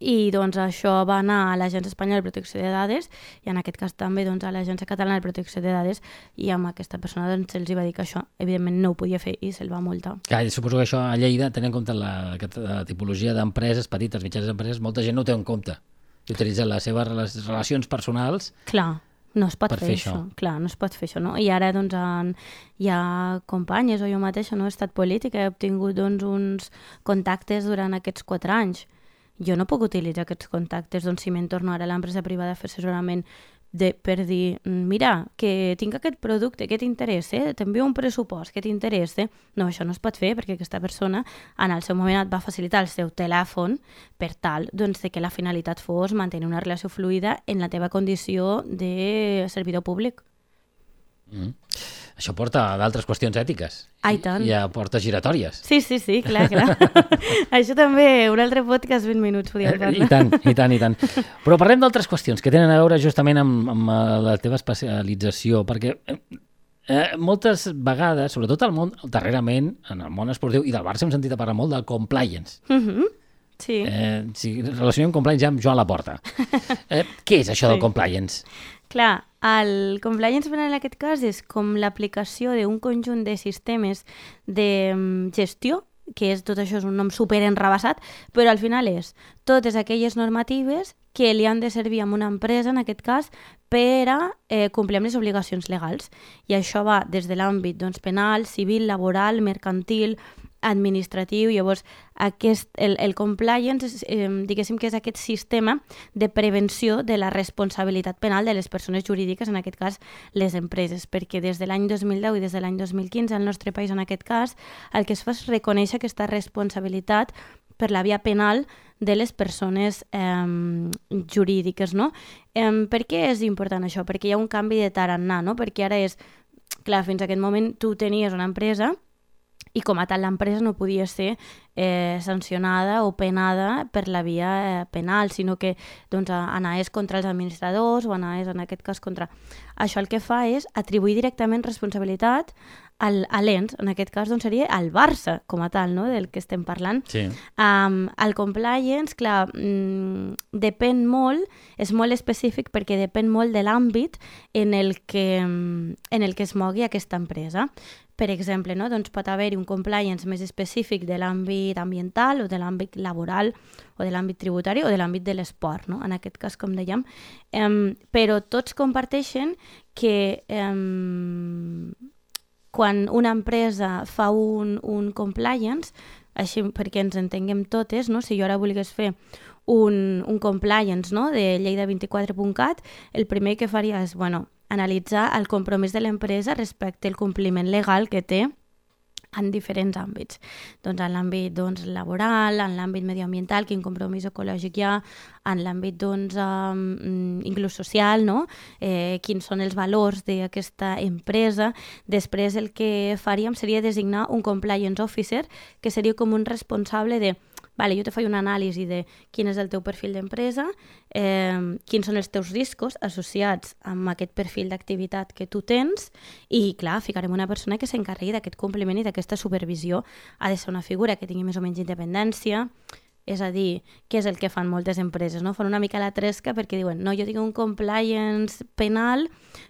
I 0.01 0.31
doncs 0.31 0.57
això 0.61 1.05
va 1.09 1.19
anar 1.23 1.53
a 1.53 1.57
l'Agència 1.57 1.89
Espanyola 1.89 2.21
de 2.21 2.27
Protecció 2.29 2.61
de 2.61 2.71
Dades 2.71 3.09
i 3.47 3.51
en 3.51 3.57
aquest 3.61 3.77
cas 3.81 3.95
també 3.97 4.25
doncs, 4.27 4.45
a 4.45 4.51
l'Agència 4.53 4.87
Catalana 4.87 5.17
de 5.21 5.25
Protecció 5.25 5.63
de 5.63 5.73
Dades 5.73 6.03
i 6.37 6.51
amb 6.51 6.67
aquesta 6.69 6.99
persona 6.99 7.29
doncs, 7.31 7.53
se'ls 7.53 7.71
hi 7.71 7.75
va 7.79 7.85
dir 7.87 7.95
que 7.97 8.03
això 8.03 8.25
evidentment 8.39 8.77
no 8.83 8.91
ho 8.91 8.95
podia 8.95 9.19
fer 9.19 9.37
i 9.41 9.53
se'l 9.53 9.73
va 9.73 9.81
multar. 9.81 10.17
Clar, 10.29 10.45
suposo 10.51 10.77
que 10.77 10.85
això 10.85 11.01
a 11.01 11.17
Lleida, 11.17 11.51
tenint 11.51 11.71
en 11.73 11.79
compte 11.79 11.95
la, 11.97 12.33
aquesta 12.37 12.85
tipologia 12.85 13.33
d'empreses, 13.35 13.89
petites, 13.89 14.23
mitjanes 14.23 14.49
empreses, 14.53 14.81
molta 14.81 15.03
gent 15.03 15.15
no 15.17 15.23
ho 15.23 15.25
té 15.25 15.33
en 15.33 15.45
compte. 15.45 15.79
I 16.29 16.33
utilitza 16.35 16.65
les 16.67 16.83
seves 16.83 17.07
rela- 17.07 17.27
relacions 17.47 17.87
personals 17.87 18.53
Clar, 18.67 19.01
no 19.37 19.47
es 19.47 19.55
pot 19.57 19.71
Per 19.71 19.79
fer, 19.79 19.87
fer 19.93 19.97
això. 19.97 20.13
això. 20.17 20.35
Clar, 20.35 20.59
no 20.61 20.67
es 20.67 20.75
pot 20.77 20.95
fer 20.97 21.07
això, 21.09 21.21
no? 21.23 21.37
I 21.39 21.49
ara, 21.55 21.69
doncs, 21.73 21.95
en, 21.95 22.35
hi 22.83 22.89
ha 22.91 23.41
companyes, 23.47 24.03
o 24.03 24.09
jo 24.11 24.19
mateixa, 24.19 24.57
no? 24.57 24.65
He 24.65 24.73
estat 24.73 24.91
política, 24.97 25.45
he 25.45 25.49
obtingut, 25.53 25.95
doncs, 25.95 26.25
uns 26.25 26.71
contactes 27.05 27.65
durant 27.69 27.95
aquests 27.95 28.25
quatre 28.25 28.51
anys. 28.53 28.87
Jo 29.39 29.57
no 29.57 29.67
puc 29.69 29.83
utilitzar 29.89 30.25
aquests 30.25 30.49
contactes, 30.49 31.05
doncs, 31.05 31.23
si 31.23 31.31
me'n 31.31 31.49
torno 31.49 31.73
ara 31.73 31.85
a 31.85 31.91
l'empresa 31.91 32.23
privada 32.23 32.53
a 32.53 32.59
fer 32.59 32.71
assessorament 32.71 33.25
de, 33.73 33.93
per 33.93 34.25
dir, 34.25 34.61
"Mm, 34.65 34.89
mira, 34.89 35.27
que 35.37 35.77
tinc 35.79 35.95
aquest 35.95 36.17
producte, 36.19 36.67
què 36.67 36.79
t'interessa? 36.79 37.53
T'envio 37.55 37.85
un 37.85 37.93
pressupost, 37.93 38.55
què 38.55 38.63
t'interessa? 38.63 39.29
No, 39.55 39.67
això 39.67 39.85
no 39.85 39.93
es 39.93 39.99
pot 39.99 40.17
fer 40.17 40.35
perquè 40.37 40.55
aquesta 40.55 40.81
persona 40.81 41.25
en 41.59 41.71
el 41.71 41.83
seu 41.83 41.95
moment 41.97 42.21
et 42.21 42.33
va 42.33 42.41
facilitar 42.41 42.81
el 42.81 42.89
seu 42.89 43.11
telèfon 43.11 43.79
per 44.17 44.35
tal 44.35 44.69
doncs, 44.73 45.03
que 45.13 45.21
la 45.21 45.31
finalitat 45.31 45.81
fos 45.81 46.15
mantenir 46.15 46.47
una 46.47 46.61
relació 46.61 46.89
fluida 46.89 47.43
en 47.47 47.59
la 47.59 47.69
teva 47.69 47.89
condició 47.89 48.63
de 48.63 49.47
servidor 49.49 49.83
públic. 49.83 50.23
Mm. 51.31 51.53
Això 52.17 52.33
porta 52.33 52.63
a 52.73 52.77
d'altres 52.81 53.05
qüestions 53.05 53.37
ètiques. 53.37 53.75
Ah, 54.01 54.13
i 54.15 54.19
tant. 54.25 54.41
I 54.47 54.53
a 54.57 54.63
portes 54.73 55.03
giratòries. 55.05 55.59
Sí, 55.67 55.83
sí, 55.85 55.99
sí, 56.01 56.23
clar, 56.25 56.47
clar. 56.49 56.77
això 57.59 57.75
també, 57.77 58.31
un 58.33 58.41
altre 58.41 58.63
podcast, 58.65 59.05
20 59.05 59.21
minuts, 59.21 59.53
podíem 59.53 59.75
Eh, 59.75 59.79
parlar. 59.83 60.07
I 60.07 60.09
tant, 60.09 60.33
i 60.49 60.55
tant, 60.57 60.73
i 60.73 60.79
tant. 60.81 60.97
Però 61.45 61.59
parlem 61.61 61.83
d'altres 61.85 62.09
qüestions 62.09 62.41
que 62.41 62.51
tenen 62.55 62.73
a 62.73 62.79
veure 62.81 62.97
justament 63.03 63.43
amb, 63.43 63.69
amb 63.75 63.93
eh, 63.93 63.99
la 64.31 64.37
teva 64.41 64.57
especialització, 64.57 65.61
perquè 65.69 65.93
eh, 66.09 66.17
eh, 66.89 67.05
moltes 67.21 67.67
vegades, 67.75 68.33
sobretot 68.33 68.65
al 68.65 68.73
món, 68.73 68.95
darrerament, 69.05 69.75
en 69.93 70.01
el 70.09 70.11
món 70.11 70.33
esportiu, 70.33 70.65
i 70.65 70.73
del 70.73 70.87
Barça 70.89 71.05
hem 71.05 71.13
sentit 71.13 71.37
a 71.37 71.41
parlar 71.41 71.55
molt 71.61 71.77
del 71.77 71.85
compliance. 71.85 72.63
Mhm. 72.73 73.13
Sí. 73.59 73.79
Eh, 73.89 74.25
si 74.37 74.51
relacionem 74.61 75.13
compliance 75.13 75.41
ja 75.41 75.49
amb 75.49 75.61
Joan 75.65 75.77
Laporta. 75.79 76.19
Eh, 76.93 77.05
què 77.25 77.39
és 77.41 77.49
això 77.53 77.69
del 77.71 77.79
Sí. 77.79 77.81
compliance? 77.81 78.43
Clar, 78.97 79.27
el 79.43 80.01
compliance 80.01 80.49
en 80.49 80.73
aquest 80.73 80.95
cas 80.97 81.21
és 81.21 81.43
com 81.45 81.75
l'aplicació 81.77 82.55
d'un 82.57 82.79
conjunt 82.81 83.27
de 83.27 83.35
sistemes 83.37 84.07
de 84.47 84.95
mm, 84.95 85.35
gestió 85.37 85.83
que 86.17 86.31
és, 86.33 86.41
tot 86.47 86.57
això 86.57 86.79
és 86.79 86.87
un 86.89 86.97
nom 86.97 87.11
super 87.13 87.43
enrabassat, 87.45 88.01
però 88.33 88.49
al 88.49 88.63
final 88.63 88.89
és 88.89 89.13
totes 89.45 89.77
aquelles 89.77 90.17
normatives 90.17 90.95
que 91.13 91.35
li 91.35 91.45
han 91.45 91.61
de 91.61 91.69
servir 91.69 92.01
a 92.01 92.07
una 92.09 92.31
empresa, 92.33 92.71
en 92.73 92.81
aquest 92.81 93.03
cas, 93.05 93.29
per 93.69 94.09
a 94.09 94.19
eh, 94.49 94.71
complir 94.73 95.03
amb 95.03 95.11
les 95.11 95.19
obligacions 95.21 95.69
legals. 95.69 96.09
I 96.49 96.57
això 96.57 96.81
va 96.89 97.03
des 97.05 97.29
de 97.29 97.37
l'àmbit 97.37 97.77
doncs, 97.77 98.01
penal, 98.01 98.49
civil, 98.49 98.87
laboral, 98.89 99.43
mercantil, 99.45 100.17
administratiu. 100.71 101.51
Llavors, 101.51 101.85
aquest, 102.15 102.71
el, 102.77 102.97
el 103.01 103.15
compliance, 103.15 103.89
eh, 104.07 104.29
diguéssim 104.49 104.79
que 104.79 104.89
és 104.91 104.97
aquest 104.97 105.21
sistema 105.21 105.81
de 106.15 106.29
prevenció 106.29 107.03
de 107.07 107.19
la 107.19 107.31
responsabilitat 107.31 108.19
penal 108.19 108.45
de 108.45 108.55
les 108.55 108.69
persones 108.69 109.05
jurídiques, 109.05 109.49
en 109.49 109.57
aquest 109.61 109.79
cas 109.79 110.01
les 110.33 110.57
empreses, 110.59 111.07
perquè 111.07 111.41
des 111.41 111.61
de 111.63 111.69
l'any 111.69 111.87
2010 111.89 112.39
i 112.39 112.43
des 112.45 112.57
de 112.57 112.65
l'any 112.65 112.81
2015 112.81 113.37
al 113.37 113.45
nostre 113.45 113.73
país, 113.73 113.91
en 113.91 114.03
aquest 114.03 114.25
cas, 114.25 114.57
el 114.93 115.07
que 115.07 115.15
es 115.15 115.23
fa 115.23 115.37
és 115.37 115.47
reconèixer 115.47 116.01
aquesta 116.01 116.27
responsabilitat 116.27 117.33
per 117.77 117.91
la 117.91 118.03
via 118.03 118.23
penal 118.25 118.67
de 119.01 119.15
les 119.17 119.33
persones 119.33 120.07
eh, 120.13 120.91
jurídiques, 121.29 121.93
no? 121.95 122.13
Eh, 122.55 122.87
per 122.89 123.05
què 123.05 123.27
és 123.31 123.43
important 123.45 123.85
això? 123.85 124.07
Perquè 124.09 124.31
hi 124.31 124.33
ha 124.33 124.41
un 124.41 124.49
canvi 124.49 124.81
de 124.81 124.91
tarannà, 124.91 125.43
no? 125.45 125.55
Perquè 125.57 125.85
ara 125.85 126.01
és, 126.01 126.17
clar, 126.89 127.05
fins 127.05 127.21
a 127.21 127.29
aquest 127.29 127.43
moment 127.43 127.75
tu 127.77 127.95
tenies 128.01 128.33
una 128.33 128.49
empresa 128.49 128.95
i 129.77 129.83
com 129.85 129.99
a 130.01 130.07
tal 130.09 130.23
l'empresa 130.25 130.63
no 130.65 130.73
podia 130.73 131.05
ser 131.07 131.35
eh, 131.77 132.19
sancionada 132.25 133.03
o 133.05 133.13
penada 133.17 133.85
per 133.93 134.09
la 134.09 134.23
via 134.25 134.51
eh, 134.57 134.87
penal, 134.89 135.31
sinó 135.31 135.59
que 135.61 135.77
doncs, 136.11 136.33
anaves 136.33 136.89
contra 136.89 137.21
els 137.21 137.29
administradors 137.29 138.07
o 138.09 138.17
anaves 138.17 138.49
en 138.49 138.65
aquest 138.65 138.83
cas 138.83 139.05
contra... 139.05 139.29
Això 139.77 140.01
el 140.01 140.09
que 140.09 140.23
fa 140.25 140.47
és 140.49 140.65
atribuir 140.73 141.19
directament 141.19 141.61
responsabilitat 141.61 142.55
al, 142.97 143.27
a 143.29 143.43
l'ENS, 143.45 143.77
en 143.77 143.91
aquest 143.93 144.09
cas 144.15 144.31
doncs, 144.33 144.47
seria 144.47 144.71
el 144.73 144.89
Barça 144.95 145.43
com 145.45 145.61
a 145.61 145.69
tal, 145.69 145.93
no?, 145.93 146.07
del 146.09 146.31
que 146.33 146.41
estem 146.41 146.65
parlant. 146.65 147.03
Sí. 147.13 147.27
Um, 147.61 148.07
el 148.25 148.33
compliance, 148.39 149.13
clar, 149.21 149.51
mm, 149.53 150.57
depèn 150.57 151.05
molt, 151.05 151.45
és 151.77 151.93
molt 151.93 152.17
específic 152.17 152.73
perquè 152.73 152.97
depèn 153.03 153.29
molt 153.29 153.53
de 153.53 153.67
l'àmbit 153.67 154.17
en, 154.57 154.73
el 154.73 154.97
que, 155.05 155.29
en 155.45 156.25
el 156.25 156.35
que 156.35 156.49
es 156.49 156.57
mogui 156.57 156.89
aquesta 156.89 157.21
empresa. 157.21 157.69
Per 158.17 158.31
exemple, 158.33 158.75
no? 158.75 158.89
doncs 158.89 159.13
pot 159.13 159.29
haver-hi 159.29 159.59
un 159.59 159.67
compliance 159.69 160.25
més 160.25 160.41
específic 160.41 161.05
de 161.05 161.19
l'àmbit 161.21 161.77
ambiental 161.77 162.41
o 162.41 162.49
de 162.49 162.57
l'àmbit 162.57 162.97
laboral 162.97 163.53
o 163.99 164.05
de 164.05 164.09
l'àmbit 164.13 164.41
tributari 164.41 164.85
o 164.85 164.89
de 164.89 164.97
l'àmbit 164.97 165.27
de 165.27 165.35
l'esport, 165.37 165.85
no? 165.93 166.01
en 166.05 166.17
aquest 166.17 166.41
cas, 166.41 166.57
com 166.57 166.73
dèiem. 166.73 167.05
Um, 167.53 167.93
però 168.17 168.41
tots 168.41 168.73
comparteixen 168.79 169.53
que 169.93 170.45
um, 170.49 171.93
quan 172.73 173.07
una 173.13 173.37
empresa 173.37 174.07
fa 174.09 174.31
un, 174.33 174.79
un 174.83 175.13
compliance, 175.13 175.93
així 176.37 176.65
perquè 176.73 177.05
ens 177.05 177.21
entenguem 177.21 177.67
totes, 177.69 178.09
no? 178.09 178.25
si 178.25 178.41
jo 178.41 178.49
ara 178.49 178.57
volgués 178.61 178.97
fer 178.97 179.13
un, 179.67 180.25
un 180.25 180.39
compliance 180.41 181.13
no? 181.13 181.31
de 181.33 181.59
llei 181.61 181.77
de 181.77 181.85
24.cat, 181.89 182.81
el 183.13 183.29
primer 183.29 183.57
que 183.61 183.69
faria 183.69 184.01
és, 184.05 184.17
bueno, 184.17 184.47
analitzar 184.69 185.31
el 185.39 185.49
compromís 185.49 185.93
de 185.93 186.03
l'empresa 186.03 186.55
respecte 186.55 187.09
al 187.09 187.17
compliment 187.17 187.71
legal 187.71 188.09
que 188.09 188.23
té 188.23 188.47
en 189.37 189.51
diferents 189.51 189.97
àmbits. 190.01 190.41
Doncs 190.85 191.03
en 191.03 191.13
l'àmbit 191.13 191.55
doncs, 191.57 191.85
laboral, 191.93 192.61
en 192.63 192.77
l'àmbit 192.79 193.05
medioambiental, 193.07 193.67
quin 193.69 193.83
compromís 193.85 194.27
ecològic 194.29 194.79
hi 194.79 194.87
ha, 194.87 194.95
en 195.51 195.63
l'àmbit 195.65 195.99
doncs, 196.01 196.39
um, 196.41 197.43
inclús 197.47 197.77
social, 197.77 198.25
no? 198.27 198.47
eh, 198.81 199.19
quins 199.23 199.45
són 199.45 199.61
els 199.65 199.77
valors 199.77 200.25
d'aquesta 200.27 200.97
empresa. 201.03 201.73
Després 202.07 202.57
el 202.57 202.73
que 202.73 203.19
faríem 203.21 203.55
seria 203.55 203.85
designar 203.85 204.27
un 204.31 204.43
compliance 204.43 205.03
officer, 205.03 205.45
que 205.81 205.93
seria 205.93 206.17
com 206.17 206.33
un 206.33 206.47
responsable 206.49 207.21
de 207.21 207.37
vale, 207.77 207.97
jo 207.97 208.05
te 208.05 208.13
faig 208.15 208.27
una 208.27 208.41
anàlisi 208.43 208.87
de 208.89 209.03
quin 209.35 209.51
és 209.51 209.59
el 209.61 209.69
teu 209.73 209.83
perfil 209.85 210.17
d'empresa, 210.17 210.67
eh, 211.15 211.77
quins 211.85 212.09
són 212.09 212.17
els 212.17 212.31
teus 212.33 212.51
riscos 212.55 212.97
associats 213.05 213.77
amb 213.85 214.09
aquest 214.13 214.33
perfil 214.37 214.71
d'activitat 214.73 215.33
que 215.37 215.47
tu 215.47 215.63
tens 215.63 216.11
i, 216.49 216.75
clar, 216.79 217.01
ficarem 217.05 217.33
una 217.33 217.47
persona 217.47 217.79
que 217.79 217.87
s'encarregui 217.87 218.33
d'aquest 218.37 218.57
compliment 218.57 218.99
i 218.99 219.05
d'aquesta 219.07 219.37
supervisió. 219.37 220.05
Ha 220.39 220.51
de 220.51 220.57
ser 220.57 220.71
una 220.73 220.83
figura 220.83 221.17
que 221.17 221.27
tingui 221.27 221.45
més 221.45 221.57
o 221.57 221.65
menys 221.65 221.83
independència, 221.83 222.67
és 223.27 223.41
a 223.43 223.51
dir, 223.51 223.83
què 224.07 224.21
és 224.21 224.27
el 224.31 224.39
que 224.39 224.49
fan 224.49 224.69
moltes 224.71 225.01
empreses? 225.03 225.43
No? 225.43 225.53
Fan 225.53 225.67
una 225.67 225.81
mica 225.83 225.99
la 225.99 226.13
tresca 226.15 226.55
perquè 226.55 226.79
diuen 226.79 227.03
no, 227.03 227.11
jo 227.13 227.27
tinc 227.27 227.41
un 227.43 227.51
compliance 227.53 228.65
penal, 228.79 229.27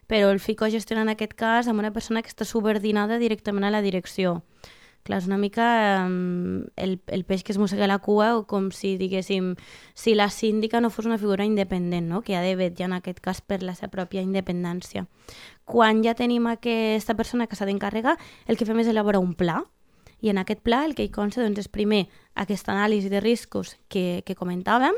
però 0.07 0.29
el 0.31 0.41
fico 0.41 0.67
en 0.67 1.09
aquest 1.09 1.33
cas 1.35 1.67
amb 1.67 1.81
una 1.81 1.93
persona 1.93 2.21
que 2.23 2.29
està 2.29 2.45
subordinada 2.45 3.19
directament 3.19 3.65
a 3.65 3.71
la 3.71 3.81
direcció 3.81 4.43
clar, 5.07 5.23
és 5.23 5.29
una 5.31 5.39
mica 5.41 5.67
um, 6.07 6.66
el, 6.77 7.01
el 7.09 7.25
peix 7.25 7.43
que 7.43 7.53
es 7.53 7.59
mossega 7.59 7.89
la 7.89 7.99
cua 7.99 8.35
o 8.37 8.45
com 8.47 8.71
si 8.71 8.97
diguéssim, 9.01 9.55
si 9.95 10.15
la 10.15 10.29
síndica 10.31 10.81
no 10.81 10.91
fos 10.91 11.09
una 11.09 11.19
figura 11.19 11.45
independent, 11.45 12.09
no? 12.09 12.23
que 12.23 12.37
ha 12.37 12.43
de 12.45 12.55
vetllar 12.57 12.91
en 12.91 12.99
aquest 13.01 13.21
cas 13.21 13.41
per 13.41 13.63
la 13.63 13.75
seva 13.75 13.91
pròpia 13.93 14.25
independència. 14.25 15.07
Quan 15.65 16.05
ja 16.05 16.15
tenim 16.15 16.47
aquesta 16.47 17.17
persona 17.17 17.47
que 17.47 17.57
s'ha 17.57 17.67
d'encarregar, 17.67 18.17
el 18.47 18.57
que 18.57 18.69
fem 18.69 18.79
és 18.85 18.93
elaborar 18.93 19.25
un 19.25 19.35
pla, 19.35 19.65
i 20.21 20.31
en 20.31 20.39
aquest 20.39 20.63
pla 20.65 20.85
el 20.87 20.95
que 20.97 21.05
hi 21.05 21.13
consta 21.13 21.43
doncs, 21.43 21.67
és 21.67 21.69
primer 21.69 22.07
aquesta 22.35 22.73
anàlisi 22.73 23.11
de 23.13 23.21
riscos 23.21 23.77
que, 23.93 24.23
que 24.25 24.37
comentàvem, 24.39 24.97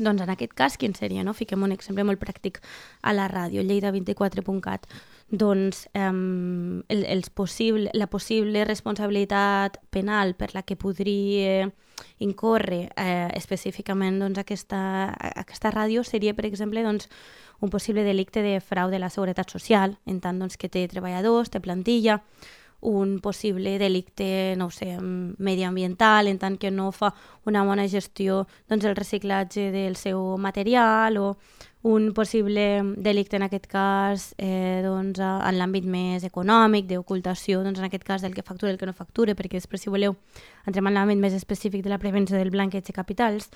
doncs 0.00 0.24
en 0.24 0.32
aquest 0.32 0.54
cas, 0.56 0.76
quin 0.80 0.94
seria? 0.96 1.24
No? 1.24 1.34
Fiquem 1.36 1.62
un 1.62 1.74
exemple 1.74 2.04
molt 2.08 2.20
pràctic 2.22 2.60
a 3.02 3.12
la 3.12 3.28
ràdio, 3.28 3.62
lleida24.cat 3.66 4.88
doncs 5.30 5.86
eh, 5.94 6.10
el, 6.10 7.04
els 7.06 7.30
possible, 7.30 7.90
la 7.94 8.08
possible 8.10 8.64
responsabilitat 8.64 9.78
penal 9.90 10.34
per 10.34 10.50
la 10.54 10.62
que 10.62 10.76
podria 10.76 11.70
incórrer 12.18 12.90
eh, 12.96 13.28
específicament 13.36 14.18
doncs, 14.20 14.40
aquesta, 14.42 14.80
aquesta 15.14 15.70
ràdio 15.70 16.04
seria, 16.04 16.34
per 16.34 16.46
exemple, 16.48 16.82
doncs, 16.82 17.08
un 17.60 17.70
possible 17.70 18.02
delicte 18.04 18.42
de 18.42 18.60
frau 18.60 18.90
de 18.90 18.98
la 18.98 19.10
seguretat 19.10 19.50
social, 19.50 19.98
en 20.06 20.20
tant 20.20 20.38
doncs, 20.40 20.56
que 20.56 20.70
té 20.72 20.86
treballadors, 20.88 21.50
té 21.52 21.60
plantilla, 21.60 22.20
un 22.80 23.20
possible 23.20 23.78
delicte, 23.78 24.54
no 24.56 24.70
sé, 24.70 24.96
mediambiental, 25.00 26.28
en 26.28 26.38
tant 26.40 26.56
que 26.56 26.70
no 26.70 26.90
fa 26.96 27.12
una 27.44 27.62
bona 27.62 27.86
gestió 27.88 28.46
doncs, 28.68 28.84
del 28.84 28.96
reciclatge 28.96 29.68
del 29.70 29.96
seu 30.00 30.38
material 30.38 31.18
o 31.20 31.36
un 31.82 32.12
possible 32.12 32.82
delicte 32.96 33.36
en 33.36 33.46
aquest 33.46 33.66
cas 33.66 34.34
eh, 34.36 34.82
doncs, 34.84 35.20
en 35.20 35.56
l'àmbit 35.56 35.86
més 35.88 36.24
econòmic, 36.28 36.86
d'ocultació, 36.90 37.62
doncs, 37.64 37.80
en 37.80 37.88
aquest 37.88 38.04
cas 38.04 38.22
del 38.22 38.34
que 38.36 38.44
factura 38.44 38.70
i 38.70 38.74
el 38.74 38.80
que 38.80 38.88
no 38.88 38.92
factura, 38.92 39.34
perquè 39.34 39.56
després, 39.56 39.80
si 39.80 39.92
voleu, 39.92 40.16
entrem 40.68 40.90
en 40.90 40.98
l'àmbit 40.98 41.20
més 41.20 41.36
específic 41.36 41.84
de 41.86 41.92
la 41.92 41.98
prevenció 41.98 42.36
del 42.36 42.52
blanqueig 42.52 42.84
de 42.84 42.96
capitals, 42.96 43.48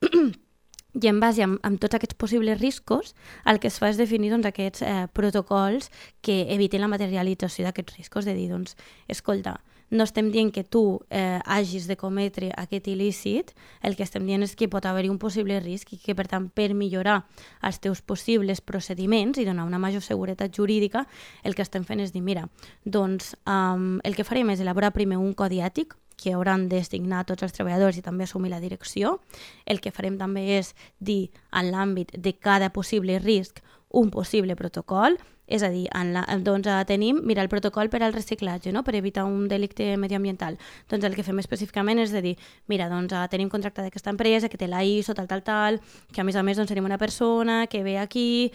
i 1.02 1.08
en 1.10 1.18
base 1.20 1.42
a, 1.42 1.50
amb 1.50 1.80
tots 1.82 1.98
aquests 1.98 2.14
possibles 2.14 2.60
riscos, 2.60 3.16
el 3.44 3.58
que 3.58 3.68
es 3.68 3.80
fa 3.82 3.90
és 3.90 3.98
definir 3.98 4.30
doncs, 4.30 4.46
aquests 4.46 4.86
eh, 4.86 5.06
protocols 5.12 5.90
que 6.22 6.44
eviten 6.54 6.86
la 6.86 6.92
materialització 6.92 7.66
d'aquests 7.66 7.98
riscos, 7.98 8.30
de 8.30 8.36
dir, 8.38 8.46
doncs, 8.54 8.78
escolta, 9.10 9.58
no 9.90 10.04
estem 10.04 10.30
dient 10.32 10.52
que 10.52 10.64
tu 10.64 11.00
eh, 11.10 11.38
hagis 11.44 11.86
de 11.86 11.96
cometre 11.96 12.50
aquest 12.56 12.88
il·lícit, 12.90 13.52
el 13.82 13.96
que 13.96 14.04
estem 14.06 14.26
dient 14.26 14.42
és 14.42 14.56
que 14.58 14.68
pot 14.68 14.86
haver-hi 14.86 15.10
un 15.12 15.20
possible 15.22 15.58
risc 15.60 15.92
i 15.94 16.00
que, 16.02 16.16
per 16.18 16.26
tant, 16.30 16.48
per 16.50 16.72
millorar 16.74 17.20
els 17.62 17.78
teus 17.82 18.02
possibles 18.02 18.60
procediments 18.60 19.38
i 19.38 19.46
donar 19.46 19.66
una 19.66 19.78
major 19.82 20.02
seguretat 20.02 20.54
jurídica, 20.54 21.06
el 21.44 21.54
que 21.54 21.62
estem 21.62 21.86
fent 21.86 22.02
és 22.02 22.12
dir, 22.12 22.24
mira, 22.24 22.48
doncs 22.84 23.34
um, 23.46 24.00
el 24.02 24.18
que 24.18 24.26
farem 24.26 24.50
és 24.54 24.64
elaborar 24.64 24.94
primer 24.96 25.20
un 25.22 25.32
codi 25.34 25.62
ètic 25.62 25.94
que 26.16 26.32
hauran 26.32 26.68
de 26.68 26.82
signar 26.82 27.26
tots 27.28 27.44
els 27.44 27.52
treballadors 27.52 27.98
i 28.00 28.02
també 28.02 28.24
assumir 28.24 28.50
la 28.50 28.60
direcció. 28.60 29.20
El 29.66 29.82
que 29.84 29.92
farem 29.92 30.16
també 30.18 30.56
és 30.56 30.72
dir 30.98 31.28
en 31.52 31.70
l'àmbit 31.70 32.16
de 32.16 32.32
cada 32.32 32.72
possible 32.72 33.18
risc 33.20 33.60
un 33.92 34.10
possible 34.10 34.56
protocol, 34.56 35.18
és 35.46 35.62
a 35.62 35.70
dir, 35.70 35.86
en 35.94 36.12
la, 36.14 36.24
doncs 36.42 36.66
eh, 36.66 36.84
tenim, 36.86 37.20
mira, 37.24 37.42
el 37.42 37.48
protocol 37.48 37.88
per 37.90 38.02
al 38.02 38.12
reciclatge, 38.12 38.72
no? 38.74 38.82
per 38.84 38.96
evitar 38.98 39.24
un 39.24 39.46
delicte 39.48 39.96
mediambiental. 39.96 40.58
Doncs 40.90 41.06
el 41.06 41.14
que 41.14 41.24
fem 41.26 41.38
específicament 41.38 42.00
és 42.02 42.12
de 42.14 42.22
dir, 42.24 42.34
mira, 42.66 42.88
doncs 42.90 43.14
eh, 43.14 43.24
tenim 43.30 43.50
contractada 43.52 43.88
aquesta 43.92 44.10
empresa 44.10 44.50
que 44.50 44.58
té 44.58 44.68
la 44.68 44.82
ISO, 44.84 45.14
tal, 45.14 45.28
tal, 45.30 45.44
tal, 45.46 45.80
que 46.12 46.22
a 46.22 46.26
més 46.26 46.36
a 46.36 46.42
més 46.46 46.58
doncs, 46.58 46.72
tenim 46.72 46.86
una 46.88 46.98
persona 46.98 47.66
que 47.70 47.82
ve 47.82 47.98
aquí 47.98 48.52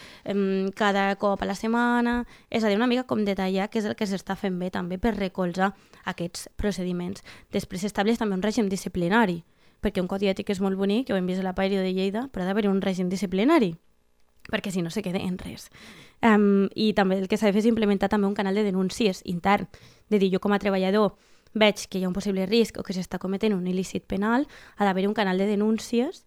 cada 0.76 1.16
cop 1.16 1.42
a 1.42 1.48
la 1.48 1.56
setmana... 1.56 2.22
És 2.52 2.66
a 2.66 2.70
dir, 2.70 2.76
una 2.76 2.88
mica 2.90 3.06
com 3.08 3.24
detallar 3.24 3.70
què 3.72 3.80
és 3.80 3.86
el 3.88 3.96
que 3.96 4.06
s'està 4.08 4.36
fent 4.36 4.58
bé 4.60 4.68
també 4.74 4.98
per 5.00 5.14
recolzar 5.16 5.72
aquests 6.12 6.50
procediments. 6.60 7.24
Després 7.56 7.86
s'estableix 7.86 8.20
també 8.20 8.36
un 8.36 8.44
règim 8.44 8.68
disciplinari, 8.70 9.42
perquè 9.82 10.04
un 10.04 10.10
codi 10.12 10.28
ètic 10.32 10.52
és 10.52 10.60
molt 10.60 10.78
bonic, 10.78 11.08
que 11.08 11.16
ho 11.16 11.20
hem 11.20 11.30
vist 11.30 11.42
a 11.42 11.48
la 11.48 11.56
Pairi 11.56 11.80
de 11.80 11.94
Lleida, 11.94 12.28
però 12.32 12.44
ha 12.44 12.52
d'haver 12.52 12.68
un 12.70 12.84
règim 12.84 13.10
disciplinari 13.10 13.72
perquè 14.50 14.72
si 14.72 14.82
no 14.82 14.90
se 14.90 15.04
queda 15.04 15.20
en 15.20 15.38
res. 15.38 15.70
Um, 16.22 16.70
I 16.76 16.94
també 16.94 17.18
el 17.20 17.28
que 17.28 17.38
s'ha 17.38 17.50
de 17.50 17.54
fer 17.54 17.64
és 17.64 17.70
implementar 17.70 18.10
també 18.10 18.28
un 18.28 18.38
canal 18.38 18.56
de 18.56 18.64
denúncies 18.64 19.22
intern, 19.26 19.68
de 20.10 20.20
dir, 20.20 20.32
jo 20.34 20.40
com 20.40 20.54
a 20.54 20.60
treballador 20.60 21.18
veig 21.54 21.88
que 21.90 22.00
hi 22.00 22.06
ha 22.06 22.10
un 22.10 22.16
possible 22.16 22.46
risc 22.48 22.78
o 22.80 22.84
que 22.84 22.94
s'està 22.96 23.20
cometent 23.20 23.56
un 23.56 23.68
il·lícit 23.68 24.08
penal, 24.08 24.48
ha 24.78 24.86
d'haver 24.86 25.08
un 25.08 25.18
canal 25.18 25.38
de 25.38 25.50
denúncies 25.50 26.24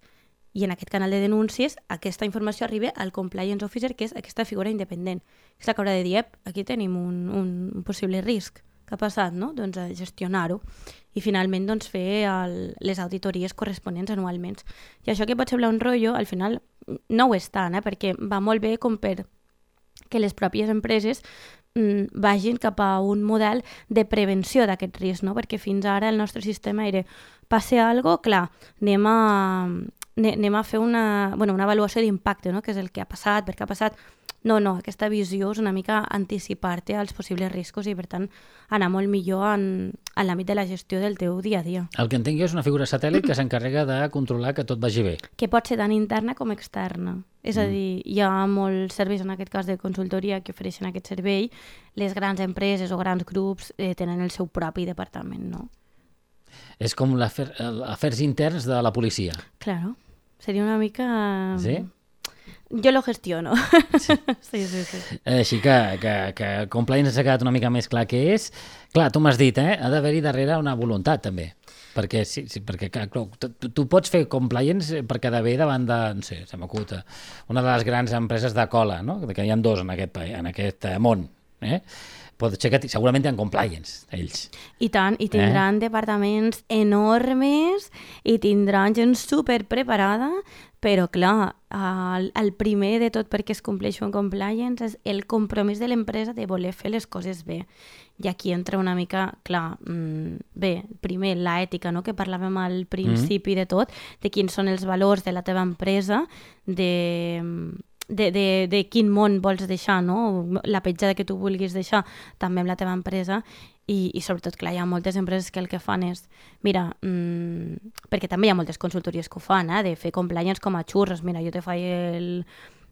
i 0.54 0.64
en 0.64 0.70
aquest 0.70 0.90
canal 0.90 1.10
de 1.10 1.18
denúncies 1.18 1.76
aquesta 1.88 2.26
informació 2.28 2.64
arriba 2.66 2.92
al 2.94 3.10
compliance 3.12 3.64
officer, 3.64 3.94
que 3.96 4.06
és 4.06 4.14
aquesta 4.14 4.44
figura 4.44 4.70
independent. 4.70 5.24
És 5.58 5.66
la 5.66 5.74
que 5.74 5.82
haurà 5.82 5.96
de 5.96 6.04
dir, 6.04 6.22
aquí 6.44 6.64
tenim 6.64 6.94
un, 6.96 7.26
un 7.28 7.82
possible 7.82 8.20
risc 8.22 8.62
que 8.84 8.94
ha 8.94 9.00
passat, 9.00 9.32
no? 9.32 9.52
Doncs 9.56 9.80
a 9.80 9.88
gestionar-ho 9.96 10.60
i 11.16 11.22
finalment 11.24 11.66
doncs, 11.66 11.88
fer 11.90 12.26
el, 12.28 12.74
les 12.84 13.00
auditories 13.02 13.54
corresponents 13.54 14.12
anualment. 14.12 14.60
I 15.06 15.14
això 15.14 15.26
que 15.26 15.36
pot 15.38 15.50
semblar 15.50 15.72
un 15.72 15.80
rotllo, 15.80 16.14
al 16.14 16.28
final 16.30 16.60
no 17.08 17.28
ho 17.28 17.34
és 17.34 17.48
tant, 17.50 17.74
eh? 17.74 17.82
perquè 17.84 18.14
va 18.18 18.40
molt 18.40 18.62
bé 18.62 18.76
com 18.78 18.98
per 18.98 19.24
que 20.10 20.20
les 20.20 20.34
pròpies 20.34 20.70
empreses 20.70 21.22
mm, 21.74 22.14
vagin 22.14 22.58
cap 22.60 22.80
a 22.80 23.00
un 23.00 23.22
model 23.24 23.62
de 23.88 24.04
prevenció 24.04 24.66
d'aquest 24.66 24.98
risc, 25.00 25.24
no? 25.26 25.34
perquè 25.34 25.58
fins 25.58 25.86
ara 25.86 26.10
el 26.10 26.18
nostre 26.18 26.42
sistema 26.42 26.88
era 26.88 27.04
passe 27.48 27.78
algo, 27.80 28.18
clar, 28.22 28.48
anem 28.82 29.06
a, 29.06 29.18
anem 30.16 30.54
a 30.54 30.64
fer 30.64 30.80
una, 30.80 31.34
bueno, 31.36 31.54
una 31.54 31.64
avaluació 31.64 32.02
d'impacte, 32.02 32.52
no? 32.52 32.62
que 32.62 32.72
és 32.72 32.80
el 32.80 32.90
que 32.90 33.02
ha 33.04 33.08
passat, 33.08 33.44
per 33.46 33.56
què 33.56 33.66
ha 33.66 33.70
passat. 33.70 33.98
No, 34.44 34.58
no, 34.60 34.74
aquesta 34.76 35.08
visió 35.08 35.48
és 35.54 35.58
una 35.62 35.72
mica 35.72 36.02
anticipar-te 36.12 36.98
als 37.00 37.14
possibles 37.16 37.48
riscos 37.48 37.86
i, 37.88 37.94
per 37.96 38.04
tant, 38.12 38.26
anar 38.68 38.90
molt 38.92 39.08
millor 39.08 39.46
en, 39.54 39.64
en 39.94 40.26
l'àmbit 40.28 40.50
de 40.50 40.56
la 40.58 40.66
gestió 40.68 41.00
del 41.00 41.16
teu 41.16 41.38
dia 41.40 41.62
a 41.62 41.64
dia. 41.64 41.86
El 41.96 42.10
que 42.12 42.18
entenc 42.20 42.36
jo 42.36 42.44
és 42.44 42.52
una 42.52 42.64
figura 42.66 42.84
satèl·lit 42.84 43.24
que 43.24 43.36
s'encarrega 43.38 43.86
de 43.88 43.96
controlar 44.12 44.52
que 44.52 44.66
tot 44.68 44.82
vagi 44.84 45.06
bé. 45.06 45.14
Que 45.40 45.48
pot 45.48 45.64
ser 45.64 45.80
tant 45.80 45.96
interna 45.96 46.36
com 46.36 46.52
externa. 46.52 47.16
És 47.40 47.56
a 47.60 47.64
dir, 47.68 48.02
hi 48.04 48.20
ha 48.20 48.28
molts 48.48 49.00
serveis, 49.00 49.24
en 49.24 49.32
aquest 49.32 49.52
cas 49.52 49.66
de 49.68 49.78
consultoria, 49.80 50.42
que 50.44 50.52
ofereixen 50.52 50.88
aquest 50.88 51.08
servei. 51.12 51.48
Les 51.96 52.12
grans 52.16 52.40
empreses 52.44 52.92
o 52.92 53.00
grans 53.00 53.24
grups 53.24 53.72
eh, 53.76 53.94
tenen 53.96 54.20
el 54.24 54.32
seu 54.32 54.48
propi 54.52 54.84
departament, 54.84 55.48
no? 55.56 55.66
És 56.76 56.92
com 56.94 57.16
l'afers 57.16 58.20
interns 58.20 58.68
de 58.68 58.80
la 58.84 58.92
policia. 58.92 59.32
Claro. 59.58 59.96
Seria 60.38 60.64
una 60.64 60.76
mica... 60.76 61.08
Sí? 61.64 61.80
Jo 62.70 62.90
lo 62.90 63.02
gestiono. 63.02 63.54
Sí, 64.00 64.14
sí, 64.40 64.64
sí. 64.66 64.82
sí. 64.84 65.18
Així 65.24 65.60
que, 65.62 65.76
que, 66.02 66.14
que 66.36 66.48
compliance 66.72 67.14
s'ha 67.14 67.24
quedat 67.26 67.44
una 67.44 67.52
mica 67.54 67.70
més 67.70 67.88
clar 67.90 68.06
que 68.10 68.20
és. 68.34 68.48
Clar, 68.94 69.10
tu 69.14 69.22
m'has 69.22 69.38
dit, 69.40 69.58
eh? 69.62 69.76
Ha 69.78 69.90
d'haver-hi 69.92 70.24
darrere 70.24 70.58
una 70.60 70.74
voluntat, 70.78 71.22
també. 71.28 71.52
Perquè, 71.94 72.24
sí, 72.26 72.46
sí, 72.50 72.64
perquè 72.66 72.88
clar, 72.90 73.06
tu, 73.12 73.52
tu 73.70 73.84
pots 73.90 74.10
fer 74.10 74.24
compliance 74.30 75.04
per 75.06 75.20
quedar 75.22 75.44
bé 75.46 75.54
davant 75.60 75.86
de, 75.86 76.00
no 76.18 76.26
sé, 76.26 76.40
se 76.48 76.58
m'acut, 76.58 76.96
una 77.54 77.62
de 77.62 77.70
les 77.70 77.86
grans 77.86 78.16
empreses 78.18 78.56
de 78.56 78.66
cola, 78.72 78.98
no? 79.06 79.20
que 79.28 79.46
hi 79.46 79.54
ha 79.54 79.60
dos 79.62 79.84
en 79.84 79.94
aquest, 79.94 80.18
en 80.40 80.50
aquest 80.50 80.90
eh, 80.90 80.98
món. 80.98 81.28
Eh? 81.64 81.78
pot 82.38 82.56
ser 82.58 82.70
que 82.72 82.80
segurament 82.90 83.24
tenen 83.24 83.38
compliance, 83.38 84.04
ells. 84.14 84.48
I 84.82 84.90
tant, 84.92 85.16
i 85.22 85.28
tindran 85.32 85.78
eh? 85.78 85.84
departaments 85.86 86.64
enormes 86.72 87.88
i 88.26 88.38
tindran 88.42 88.96
gent 88.96 89.14
super 89.18 89.62
preparada, 89.70 90.30
però 90.84 91.08
clar, 91.08 91.56
el, 91.72 92.26
el 92.36 92.52
primer 92.52 92.98
de 93.00 93.08
tot 93.08 93.30
perquè 93.32 93.54
es 93.54 93.62
compleixi 93.64 94.02
un 94.04 94.10
compliance 94.12 94.84
és 94.84 94.96
el 95.08 95.22
compromís 95.24 95.80
de 95.80 95.88
l'empresa 95.88 96.34
de 96.36 96.44
voler 96.44 96.74
fer 96.76 96.92
les 96.92 97.06
coses 97.08 97.40
bé. 97.48 97.62
I 98.20 98.28
aquí 98.28 98.52
entra 98.52 98.76
una 98.78 98.92
mica, 98.94 99.30
clar, 99.48 99.78
mmm, 99.80 100.36
bé, 100.52 100.74
primer 101.00 101.38
l'ètica, 101.40 101.88
no?, 101.90 102.04
que 102.04 102.12
parlàvem 102.12 102.60
al 102.60 102.84
principi 102.84 103.54
mm 103.54 103.56
-hmm. 103.56 103.60
de 103.60 103.66
tot, 103.66 103.88
de 104.20 104.30
quins 104.30 104.52
són 104.52 104.68
els 104.68 104.84
valors 104.84 105.24
de 105.24 105.32
la 105.32 105.42
teva 105.42 105.62
empresa, 105.62 106.26
de 106.66 107.40
de, 108.08 108.30
de, 108.32 108.46
de 108.70 108.82
quin 108.90 109.10
món 109.12 109.40
vols 109.44 109.66
deixar, 109.68 110.02
no? 110.02 110.60
la 110.64 110.82
petjada 110.82 111.14
que 111.14 111.24
tu 111.24 111.36
vulguis 111.40 111.74
deixar 111.76 112.04
també 112.38 112.62
amb 112.62 112.70
la 112.70 112.76
teva 112.80 112.94
empresa. 112.96 113.42
I, 113.86 114.08
i 114.16 114.20
sobretot, 114.24 114.56
clar, 114.56 114.72
hi 114.72 114.78
ha 114.80 114.86
moltes 114.88 115.16
empreses 115.20 115.50
que 115.52 115.60
el 115.60 115.66
que 115.68 115.76
fan 115.76 116.06
és, 116.06 116.22
mira, 116.64 116.86
mmm, 117.04 117.92
perquè 118.08 118.30
també 118.32 118.48
hi 118.48 118.54
ha 118.54 118.56
moltes 118.56 118.80
consultories 118.80 119.28
que 119.28 119.36
ho 119.36 119.42
fan, 119.44 119.68
eh, 119.68 119.82
de 119.84 119.92
fer 120.00 120.08
compliance 120.08 120.62
com 120.64 120.78
a 120.78 120.86
xurros, 120.88 121.20
mira, 121.20 121.42
jo 121.44 121.52
te 121.52 121.60
faig 121.60 121.84
el, 121.84 122.30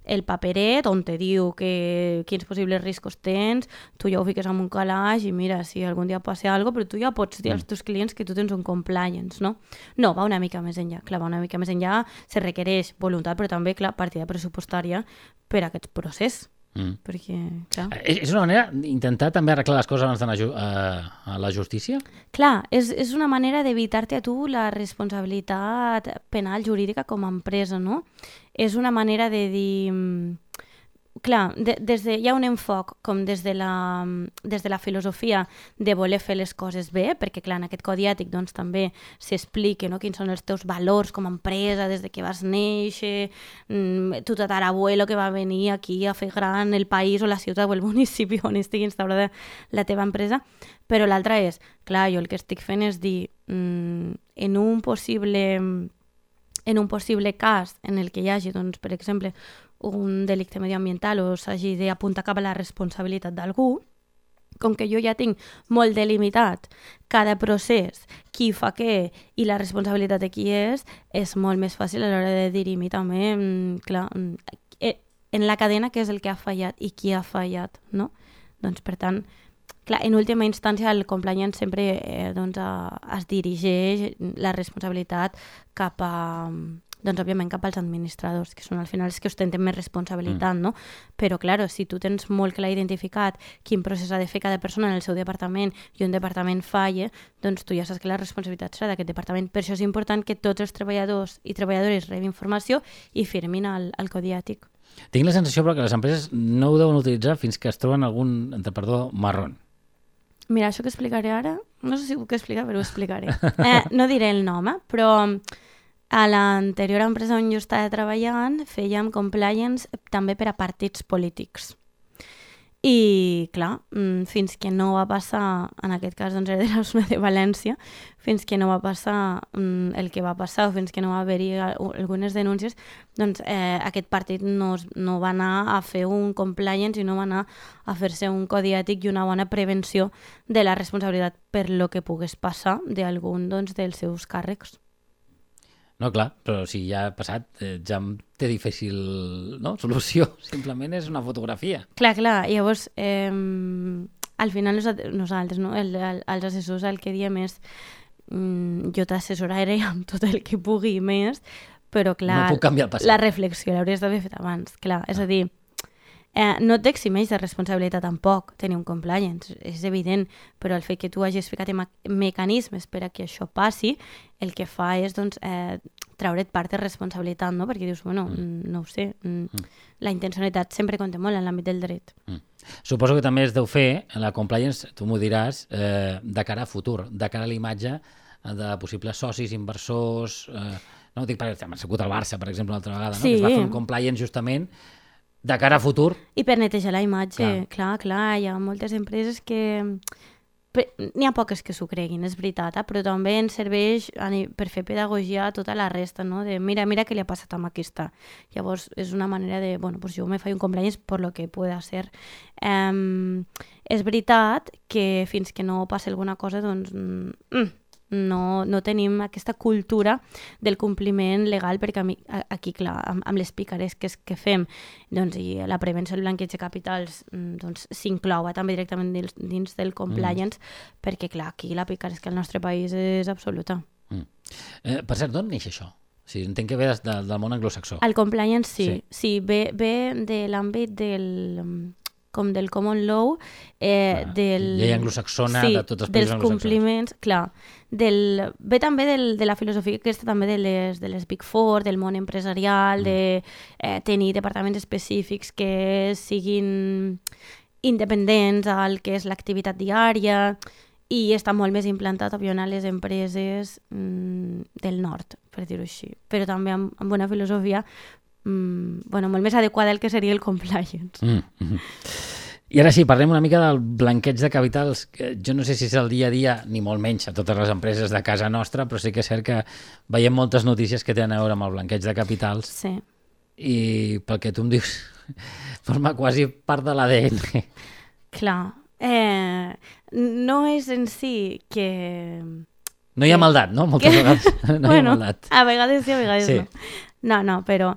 el 0.05 0.25
paperet 0.25 0.87
on 0.91 1.03
te 1.07 1.17
diu 1.19 1.53
que, 1.59 2.25
quins 2.27 2.47
possibles 2.49 2.83
riscos 2.83 3.19
tens, 3.23 3.69
tu 3.99 4.11
ja 4.13 4.21
ho 4.21 4.25
fiques 4.27 4.47
en 4.47 4.61
un 4.61 4.69
calaix 4.73 5.27
i 5.27 5.33
mira, 5.33 5.63
si 5.65 5.85
algun 5.85 6.11
dia 6.11 6.21
passa 6.21 6.53
alguna 6.55 6.77
però 6.77 6.89
tu 6.89 7.01
ja 7.01 7.13
pots 7.13 7.43
dir 7.43 7.53
als 7.53 7.65
mm. 7.65 7.69
teus 7.73 7.83
clients 7.83 8.15
que 8.15 8.25
tu 8.25 8.35
tens 8.35 8.53
un 8.53 8.63
compliance, 8.63 9.43
no? 9.43 9.57
No, 9.97 10.15
va 10.15 10.25
una 10.25 10.41
mica 10.41 10.63
més 10.63 10.79
enllà. 10.79 11.03
Clar, 11.07 11.21
va 11.21 11.31
una 11.31 11.41
mica 11.43 11.59
més 11.59 11.71
enllà, 11.73 12.03
se 12.29 12.41
requereix 12.41 12.95
voluntat, 12.99 13.37
però 13.39 13.49
també, 13.49 13.75
clar, 13.75 13.95
partida 13.97 14.27
pressupostària 14.27 15.05
per 15.49 15.65
a 15.65 15.71
aquest 15.71 15.91
procés. 15.93 16.47
Mm. 16.73 16.95
Perquè, 17.05 17.39
clar... 17.75 17.89
Eh, 18.01 18.15
és 18.23 18.31
una 18.33 18.47
manera 18.47 18.65
d'intentar 18.73 19.29
també 19.35 19.53
arreglar 19.53 19.77
les 19.83 19.89
coses 19.91 20.07
abans 20.07 20.23
d'anar 20.23 20.37
a, 20.57 21.37
la 21.43 21.51
justícia? 21.53 21.99
Clar, 22.33 22.63
és, 22.73 22.89
és 22.97 23.13
una 23.13 23.29
manera 23.29 23.61
d'evitar-te 23.67 24.17
a 24.17 24.25
tu 24.25 24.47
la 24.49 24.71
responsabilitat 24.73 26.09
penal 26.33 26.65
jurídica 26.65 27.05
com 27.05 27.27
a 27.27 27.33
empresa, 27.33 27.79
no? 27.79 28.03
És 28.55 28.77
una 28.77 28.91
manera 28.91 29.29
de 29.33 29.47
dir 29.53 29.93
mm, 29.93 30.63
clar, 31.21 31.55
de, 31.57 31.77
des 31.81 32.05
de, 32.05 32.15
hi 32.17 32.29
ha 32.29 32.35
un 32.35 32.45
enfoc 32.47 32.95
com 33.05 33.25
des 33.29 33.43
de, 33.45 33.53
la, 33.55 34.05
des 34.43 34.63
de 34.65 34.71
la 34.73 34.79
filosofia 34.81 35.45
de 35.77 35.95
voler 35.95 36.19
fer 36.23 36.39
les 36.39 36.55
coses 36.57 36.89
bé, 36.93 37.13
perquè 37.21 37.43
clar, 37.45 37.59
en 37.61 37.67
aquest 37.69 37.85
codi 37.85 38.09
ètic 38.09 38.31
doncs, 38.33 38.55
també 38.57 38.89
s'explica 39.21 39.91
no, 39.93 40.01
quins 40.01 40.17
són 40.17 40.33
els 40.33 40.45
teus 40.49 40.65
valors 40.69 41.13
com 41.13 41.29
a 41.29 41.33
empresa 41.35 41.91
des 41.91 42.01
de 42.03 42.09
que 42.09 42.25
vas 42.25 42.41
néixer, 42.43 43.29
mm, 43.69 44.25
tu 44.25 44.37
tatarabuelo 44.39 45.07
que 45.07 45.19
va 45.19 45.29
venir 45.31 45.71
aquí 45.77 46.07
a 46.07 46.15
fer 46.15 46.33
gran 46.33 46.73
el 46.73 46.87
país 46.87 47.23
o 47.23 47.29
la 47.29 47.39
ciutat 47.39 47.69
o 47.69 47.77
el 47.77 47.85
municipi 47.89 48.41
on 48.43 48.57
estigui 48.57 48.89
instaurada 48.89 49.31
la 49.71 49.85
teva 49.85 50.03
empresa, 50.03 50.41
però 50.89 51.07
l'altra 51.07 51.39
és, 51.39 51.61
clar, 51.85 52.09
jo 52.11 52.25
el 52.25 52.29
que 52.29 52.41
estic 52.41 52.65
fent 52.65 52.83
és 52.89 53.01
dir, 53.01 53.29
mm, 53.53 54.17
en 54.37 54.57
un 54.57 54.81
possible 54.81 55.91
en 56.65 56.79
un 56.79 56.89
possible 56.89 57.35
cas 57.35 57.77
en 57.83 57.99
el 57.99 58.13
que 58.13 58.23
hi 58.23 58.29
hagi, 58.31 58.53
doncs, 58.53 58.79
per 58.79 58.93
exemple, 58.93 59.33
un 59.83 60.27
delicte 60.27 60.61
medioambiental 60.61 61.21
o 61.21 61.37
s'hagi 61.37 61.77
d'apuntar 61.77 62.25
cap 62.25 62.39
a 62.39 62.45
la 62.45 62.55
responsabilitat 62.55 63.35
d'algú, 63.35 63.83
com 64.63 64.77
que 64.79 64.87
jo 64.89 65.01
ja 65.03 65.15
tinc 65.19 65.39
molt 65.69 65.97
delimitat 65.97 66.69
cada 67.13 67.37
procés, 67.41 68.07
qui 68.33 68.53
fa 68.57 68.73
què 68.77 69.11
i 69.37 69.47
la 69.49 69.59
responsabilitat 69.61 70.23
de 70.23 70.31
qui 70.33 70.49
és, 70.55 70.87
és 71.13 71.37
molt 71.37 71.61
més 71.61 71.77
fàcil 71.77 72.05
a 72.05 72.11
l'hora 72.13 72.31
de 72.31 72.51
dir-hi 72.55 72.89
també, 72.89 73.35
mm, 73.37 73.83
clar, 73.87 74.09
mm, 74.15 74.37
eh, 74.81 74.99
en 75.33 75.47
la 75.47 75.57
cadena 75.57 75.91
què 75.91 76.01
és 76.01 76.09
el 76.09 76.21
que 76.21 76.31
ha 76.31 76.37
fallat 76.37 76.77
i 76.79 76.91
qui 76.91 77.13
ha 77.13 77.23
fallat, 77.23 77.79
no? 77.91 78.13
Doncs, 78.63 78.81
per 78.81 78.97
tant, 78.97 79.25
clar, 79.85 80.01
en 80.05 80.15
última 80.15 80.45
instància 80.45 80.91
el 80.91 81.07
compliance 81.07 81.59
sempre 81.59 81.99
eh, 81.99 82.33
doncs, 82.35 82.59
a, 82.59 82.99
es 83.19 83.27
dirigeix 83.27 84.15
la 84.37 84.53
responsabilitat 84.53 85.37
cap 85.75 86.01
a, 86.01 86.51
doncs 87.03 87.23
òbviament 87.23 87.51
cap 87.53 87.65
als 87.67 87.79
administradors, 87.81 88.55
que 88.55 88.65
són 88.65 88.81
al 88.81 88.89
final 88.91 89.11
els 89.11 89.21
que 89.21 89.31
ostenten 89.31 89.63
més 89.63 89.77
responsabilitat, 89.77 90.57
mm. 90.57 90.63
no? 90.63 90.75
Però, 91.19 91.39
claro, 91.43 91.69
si 91.69 91.87
tu 91.87 92.01
tens 92.03 92.29
molt 92.31 92.57
clar 92.57 92.73
identificat 92.73 93.39
quin 93.67 93.83
procés 93.83 94.13
ha 94.13 94.21
de 94.23 94.29
fer 94.31 94.43
cada 94.45 94.61
persona 94.63 94.91
en 94.91 94.99
el 94.99 95.05
seu 95.05 95.17
departament 95.19 95.75
i 95.99 96.07
un 96.07 96.15
departament 96.15 96.63
falla, 96.67 97.11
doncs 97.43 97.67
tu 97.67 97.77
ja 97.79 97.87
saps 97.89 98.03
que 98.03 98.11
la 98.11 98.21
responsabilitat 98.21 98.79
serà 98.79 98.93
d'aquest 98.93 99.11
departament. 99.11 99.51
Per 99.53 99.63
això 99.63 99.77
és 99.77 99.85
important 99.85 100.25
que 100.25 100.39
tots 100.39 100.65
els 100.65 100.75
treballadors 100.77 101.39
i 101.43 101.57
treballadores 101.59 102.09
rebin 102.11 102.31
informació 102.31 102.83
i 103.13 103.27
firmin 103.27 103.67
el, 103.69 103.91
el 103.99 104.13
codi 104.13 104.37
ètic. 104.37 104.69
Tinc 105.13 105.27
la 105.27 105.35
sensació, 105.35 105.65
però, 105.65 105.75
que 105.77 105.85
les 105.87 105.95
empreses 105.97 106.31
no 106.33 106.71
ho 106.71 106.79
deuen 106.81 106.99
utilitzar 106.99 107.39
fins 107.41 107.59
que 107.59 107.71
es 107.71 107.79
troben 107.81 108.05
algun, 108.05 108.53
entre 108.57 108.75
perdó, 108.77 109.07
marrón. 109.13 109.57
Mira, 110.53 110.69
això 110.69 110.85
que 110.85 110.91
explicaré 110.91 111.31
ara, 111.33 111.57
no 111.83 111.97
sé 111.97 112.07
si 112.07 112.17
ho 112.17 112.23
puc 112.23 112.35
explicar, 112.37 112.67
però 112.69 112.81
ho 112.81 112.85
explicaré. 112.85 113.33
Eh, 113.63 113.83
no 113.91 114.09
diré 114.11 114.31
el 114.31 114.45
nom, 114.45 114.69
eh? 114.69 114.79
però 114.91 115.09
a 116.13 116.27
l'anterior 116.29 117.01
empresa 117.01 117.39
on 117.41 117.49
jo 117.49 117.59
estava 117.63 117.89
treballant 117.89 118.61
fèiem 118.69 119.09
compliance 119.11 119.89
també 120.13 120.37
per 120.37 120.51
a 120.51 120.59
partits 120.59 121.01
polítics. 121.03 121.73
I, 122.85 123.49
clar, 123.55 123.79
mm, 123.95 124.25
fins 124.27 124.57
que 124.59 124.73
no 124.75 124.89
va 124.97 125.05
passar, 125.07 125.71
en 125.87 125.93
aquest 125.95 126.17
cas 126.19 126.35
doncs 126.35 126.51
era 126.51 126.67
l'Osma 126.67 127.05
de 127.07 127.17
València, 127.23 127.77
fins 128.19 128.45
que 128.45 128.59
no 128.59 128.67
va 128.67 128.81
passar 128.83 129.39
mm, 129.55 129.95
el 129.97 130.11
que 130.11 130.21
va 130.21 130.35
passar 130.35 130.67
o 130.67 130.75
fins 130.75 130.91
que 130.91 131.01
no 131.01 131.15
va 131.15 131.21
haver-hi 131.23 131.53
algunes 131.63 132.35
denúncies, 132.35 132.75
doncs 133.17 133.41
eh, 133.47 133.79
aquest 133.87 134.11
partit 134.11 134.43
no, 134.43 134.75
no 134.97 135.19
va 135.23 135.31
anar 135.31 135.77
a 135.77 135.81
fer 135.81 136.05
un 136.11 136.35
compliance 136.35 136.99
i 136.99 137.07
no 137.07 137.17
va 137.17 137.25
anar 137.31 137.47
a 137.87 137.95
fer-se 137.95 138.29
un 138.29 138.49
codi 138.51 138.75
ètic 138.75 139.07
i 139.07 139.15
una 139.15 139.25
bona 139.31 139.47
prevenció 139.47 140.11
de 140.49 140.67
la 140.67 140.75
responsabilitat 140.75 141.39
per 141.55 141.71
lo 141.71 141.89
que 141.89 142.03
pogués 142.03 142.35
passar 142.35 142.81
d'algun 142.85 143.49
doncs, 143.49 143.79
dels 143.79 144.03
seus 144.03 144.27
càrrecs. 144.27 144.83
No, 146.01 146.11
clar, 146.15 146.33
però 146.43 146.65
si 146.67 146.85
ja 146.89 147.07
ha 147.09 147.13
passat, 147.15 147.45
eh, 147.61 147.77
ja 147.87 148.01
té 148.39 148.49
difícil 148.51 148.97
no? 149.63 149.77
solució. 149.79 150.33
Simplement 150.53 150.97
és 150.99 151.11
una 151.13 151.23
fotografia. 151.23 151.85
Clar, 151.99 152.15
clar. 152.19 152.39
Llavors, 152.51 152.89
eh, 152.97 153.31
al 154.43 154.51
final 154.51 154.81
nosaltres, 155.13 155.61
no? 155.63 155.77
el, 155.77 155.95
el, 155.95 156.23
els 156.27 156.49
assessors, 156.49 156.83
el 156.89 156.99
que 156.99 157.15
diem 157.15 157.37
és 157.45 157.59
mm, 158.33 158.91
jo 158.97 159.07
t'assessoraré 159.07 159.79
amb 159.87 160.07
tot 160.11 160.25
el 160.27 160.41
que 160.43 160.59
pugui 160.59 160.97
més, 161.05 161.43
però 161.93 162.17
clar, 162.19 162.47
no 162.49 162.57
puc 162.57 162.65
canviar 162.65 162.89
el 162.89 162.95
passat. 162.95 163.07
la 163.07 163.19
reflexió 163.21 163.77
l'hauries 163.77 164.03
d'haver 164.03 164.23
fet 164.25 164.35
abans. 164.41 164.75
Clar, 164.83 165.03
és 165.13 165.21
ah. 165.21 165.27
a 165.27 165.31
dir, 165.31 165.45
Eh, 166.33 166.57
no 166.65 166.79
t'eximeix 166.81 167.29
de 167.29 167.37
responsabilitat 167.37 168.01
tampoc 168.07 168.55
tenir 168.57 168.79
un 168.79 168.87
compliance, 168.89 169.53
és 169.61 169.83
evident, 169.85 170.25
però 170.59 170.79
el 170.79 170.85
fet 170.87 171.03
que 171.03 171.11
tu 171.13 171.27
hagis 171.27 171.51
ficat 171.53 171.69
mecanismes 172.09 172.87
per 172.89 173.03
a 173.05 173.11
que 173.13 173.27
això 173.27 173.45
passi, 173.45 173.99
el 174.41 174.55
que 174.57 174.65
fa 174.65 174.95
és 174.97 175.13
doncs, 175.13 175.37
eh, 175.45 175.77
traure't 176.17 176.49
part 176.49 176.73
de 176.73 176.81
responsabilitat, 176.81 177.53
no? 177.53 177.67
perquè 177.69 177.85
dius, 177.85 178.01
bueno, 178.07 178.25
mm. 178.31 178.71
no 178.73 178.81
ho 178.81 178.89
sé, 178.89 179.11
mm. 179.21 179.29
mm. 179.45 179.83
la 180.01 180.15
intencionalitat 180.15 180.73
sempre 180.73 180.97
compta 180.97 181.21
molt 181.21 181.37
en 181.37 181.45
l'àmbit 181.45 181.69
del 181.69 181.85
dret. 181.85 182.15
Mm. 182.25 182.41
Suposo 182.81 183.19
que 183.19 183.27
també 183.27 183.45
es 183.45 183.53
deu 183.53 183.69
fer, 183.69 184.07
la 184.17 184.33
compliance, 184.33 184.89
tu 184.97 185.05
m'ho 185.05 185.21
diràs, 185.21 185.67
eh, 185.69 186.17
de 186.23 186.47
cara 186.49 186.65
a 186.65 186.71
futur, 186.71 187.11
de 187.11 187.29
cara 187.29 187.45
a 187.45 187.51
la 187.51 187.59
imatge 187.59 187.99
de 188.57 188.73
possibles 188.81 189.21
socis, 189.21 189.53
inversors... 189.53 190.47
Eh, 190.49 190.75
no, 191.13 191.27
dic 191.29 191.37
perquè 191.37 191.67
m'ha 191.69 191.77
sigut 191.77 192.01
el 192.01 192.09
Barça, 192.09 192.39
per 192.41 192.49
exemple, 192.49 192.73
l'altra 192.73 192.95
vegada, 192.95 193.13
no? 193.13 193.21
Sí. 193.21 193.35
que 193.35 193.37
es 193.37 193.43
va 193.45 193.51
fer 193.53 193.61
un 193.61 193.69
compliance 193.69 194.17
justament 194.17 194.65
de 195.43 195.59
cara 195.59 195.77
a 195.77 195.83
futur. 195.83 196.15
I 196.39 196.45
per 196.47 196.59
netejar 196.59 196.93
la 196.95 197.03
imatge, 197.03 197.43
Clar. 197.43 197.67
clar, 197.69 197.97
clar, 197.99 198.29
hi 198.39 198.47
ha 198.47 198.59
moltes 198.59 198.95
empreses 198.97 199.43
que... 199.43 199.97
N'hi 200.73 201.27
ha 201.29 201.35
poques 201.37 201.61
que 201.61 201.75
s'ho 201.77 201.85
creguin, 201.85 202.23
és 202.25 202.33
veritat, 202.39 202.79
eh? 202.81 202.85
però 202.89 203.03
també 203.05 203.35
ens 203.37 203.59
serveix 203.59 204.07
per 204.57 204.71
fer 204.73 204.87
pedagogia 204.89 205.51
a 205.51 205.53
tota 205.53 205.75
la 205.77 205.91
resta, 205.93 206.25
no? 206.25 206.47
de 206.47 206.57
mira, 206.65 206.87
mira 206.89 207.05
què 207.05 207.13
li 207.13 207.21
ha 207.21 207.29
passat 207.29 207.53
amb 207.53 207.69
aquesta. 207.69 208.07
Llavors, 208.57 208.87
és 208.97 209.13
una 209.13 209.29
manera 209.29 209.61
de, 209.61 209.75
bueno, 209.77 210.01
pues 210.01 210.17
jo 210.17 210.25
me 210.31 210.41
faig 210.41 210.57
un 210.57 210.63
cumpleaños 210.63 210.97
por 210.97 211.21
lo 211.21 211.35
que 211.37 211.45
pueda 211.45 211.77
ser. 211.85 212.09
Um, 212.65 213.45
és 213.85 214.01
veritat 214.01 214.73
que 214.89 215.27
fins 215.29 215.53
que 215.53 215.67
no 215.67 215.85
passi 215.91 216.09
alguna 216.09 216.39
cosa, 216.41 216.65
doncs, 216.65 216.95
mm, 216.97 217.69
no, 218.13 218.65
no 218.69 218.81
tenim 218.85 219.19
aquesta 219.25 219.55
cultura 219.55 220.19
del 220.61 220.77
compliment 220.79 221.49
legal, 221.51 221.81
perquè 221.83 222.01
a 222.01 222.05
mi, 222.05 222.19
a- 222.29 222.45
aquí, 222.53 222.73
clar, 222.77 222.99
amb, 223.09 223.25
amb 223.27 223.39
les 223.41 223.51
picaresques 223.57 224.19
que 224.23 224.37
fem 224.37 224.67
doncs, 225.11 225.37
i 225.41 225.57
la 225.67 225.79
prevenció 225.83 226.15
del 226.15 226.23
blanqueig 226.27 226.53
de 226.53 226.61
capitals 226.61 227.25
mm, 227.33 227.57
doncs, 227.65 227.89
s'inclou 227.91 228.47
també 228.53 228.77
directament 228.77 229.11
dins, 229.17 229.35
dins 229.37 229.75
del 229.77 229.95
compliance, 229.97 230.61
perquè, 231.03 231.29
clar, 231.33 231.49
aquí 231.57 231.73
la 231.75 231.87
picaresca 231.89 232.31
al 232.31 232.37
nostre 232.37 232.61
país 232.61 232.93
és 232.93 233.29
absoluta. 233.33 233.81
Mm. 234.13 234.27
Eh, 234.85 235.03
per 235.09 235.17
cert, 235.17 235.33
d'on 235.33 235.49
neix 235.49 235.67
això? 235.73 235.89
O 236.23 236.29
sigui, 236.33 236.45
entenc 236.47 236.69
que 236.71 236.77
ve 236.79 236.87
des, 236.87 237.01
de, 237.03 237.17
del 237.27 237.41
món 237.43 237.53
anglosaxó. 237.57 237.97
El 238.07 238.13
compliance 238.15 238.71
sí, 238.71 238.85
Sí. 238.85 238.93
sí, 238.93 239.05
sí 239.11 239.41
ve, 239.41 239.71
ve 239.75 240.13
de 240.29 240.45
l'àmbit 240.49 240.93
del 240.95 241.25
com 242.33 242.53
del 242.53 242.71
common 242.73 243.05
law, 243.07 243.37
eh, 243.79 244.25
Ah, 244.25 244.33
del... 244.35 244.65
llei 244.81 244.93
anglosaxona 244.97 245.61
sí, 245.67 245.75
de 245.77 245.85
tots 245.85 246.07
els 246.09 246.13
dels 246.13 246.35
compliments, 246.41 247.15
clar. 247.21 247.53
Del, 247.93 248.41
ve 248.59 248.79
també 248.81 249.05
del, 249.05 249.37
de 249.37 249.45
la 249.45 249.55
filosofia 249.55 250.01
aquesta 250.01 250.25
també 250.25 250.47
de 250.49 250.57
les, 250.59 251.01
de 251.01 251.11
les 251.13 251.27
Big 251.29 251.45
Four, 251.45 251.85
del 251.85 251.99
món 252.01 252.17
empresarial, 252.17 253.01
Mm. 253.01 253.05
de 253.05 253.43
eh, 253.79 254.01
tenir 254.05 254.33
departaments 254.33 254.79
específics 254.81 255.53
que 255.53 256.15
siguin 256.17 257.21
independents 257.83 258.67
al 258.71 259.01
que 259.03 259.17
és 259.19 259.27
l'activitat 259.27 259.77
diària 259.77 260.57
i 261.13 261.35
està 261.37 261.53
molt 261.53 261.75
més 261.75 261.85
implantat, 261.85 262.33
òbviament, 262.33 262.63
a 262.65 262.71
les 262.71 262.87
empreses 262.89 263.75
mm, 263.93 264.63
del 264.81 265.03
nord, 265.03 265.37
per 265.53 265.67
dir-ho 265.69 265.85
així. 265.85 266.09
Però 266.33 266.47
també 266.49 266.73
amb, 266.73 266.95
amb 267.03 267.13
una 267.13 267.29
filosofia 267.29 267.83
mm, 268.45 269.09
bueno, 269.11 269.29
molt 269.29 269.43
més 269.45 269.55
adequada 269.55 269.91
al 269.91 270.01
que 270.01 270.11
seria 270.11 270.33
el 270.33 270.41
compliance. 270.41 271.25
Mm, 271.25 271.43
mm. 271.61 271.79
I 272.73 272.81
ara 272.81 272.89
sí, 272.95 273.03
parlem 273.05 273.29
una 273.35 273.43
mica 273.45 273.59
del 273.61 273.79
blanqueig 273.81 274.39
de 274.41 274.49
capitals. 274.49 275.05
que 275.13 275.35
Jo 275.37 275.53
no 275.53 275.65
sé 275.65 275.75
si 275.77 275.85
és 275.91 275.95
el 276.01 276.09
dia 276.09 276.29
a 276.29 276.33
dia, 276.33 276.55
ni 276.67 276.81
molt 276.81 277.03
menys 277.05 277.29
a 277.29 277.35
totes 277.37 277.59
les 277.59 277.69
empreses 277.69 278.11
de 278.11 278.23
casa 278.25 278.49
nostra, 278.49 278.87
però 278.89 278.99
sí 278.99 279.13
que 279.13 279.21
és 279.21 279.29
cert 279.29 279.45
que 279.45 279.59
veiem 280.09 280.33
moltes 280.33 280.65
notícies 280.65 281.05
que 281.05 281.13
tenen 281.13 281.37
a 281.37 281.41
veure 281.43 281.53
amb 281.53 281.67
el 281.69 281.75
blanqueig 281.77 282.01
de 282.03 282.15
capitals 282.17 282.71
Sí. 282.73 282.95
i 283.61 284.19
pel 284.25 284.41
que 284.41 284.53
tu 284.57 284.63
em 284.65 284.71
dius, 284.73 284.95
forma 285.87 286.15
quasi 286.17 286.47
part 286.47 286.85
de 286.87 286.95
l'ADN. 286.97 287.39
Clar. 288.33 288.73
Eh, 288.99 289.75
no 290.17 290.67
és 290.73 290.89
en 290.89 291.07
si 291.11 291.61
que... 291.69 292.41
No 293.15 293.27
hi 293.29 293.33
ha 293.33 293.39
maldat, 293.39 293.73
no? 293.77 293.87
Moltes 293.87 294.15
vegades 294.19 294.47
no 294.67 294.77
hi 294.77 294.85
ha 294.85 294.89
bueno, 294.93 295.11
maldat. 295.17 295.47
a 295.51 295.65
vegades 295.69 296.05
sí, 296.07 296.13
a 296.13 296.19
vegades 296.19 296.47
Sí. 296.47 296.59
no. 296.61 296.67
No, 297.23 297.37
no, 297.47 297.61
però, 297.63 297.93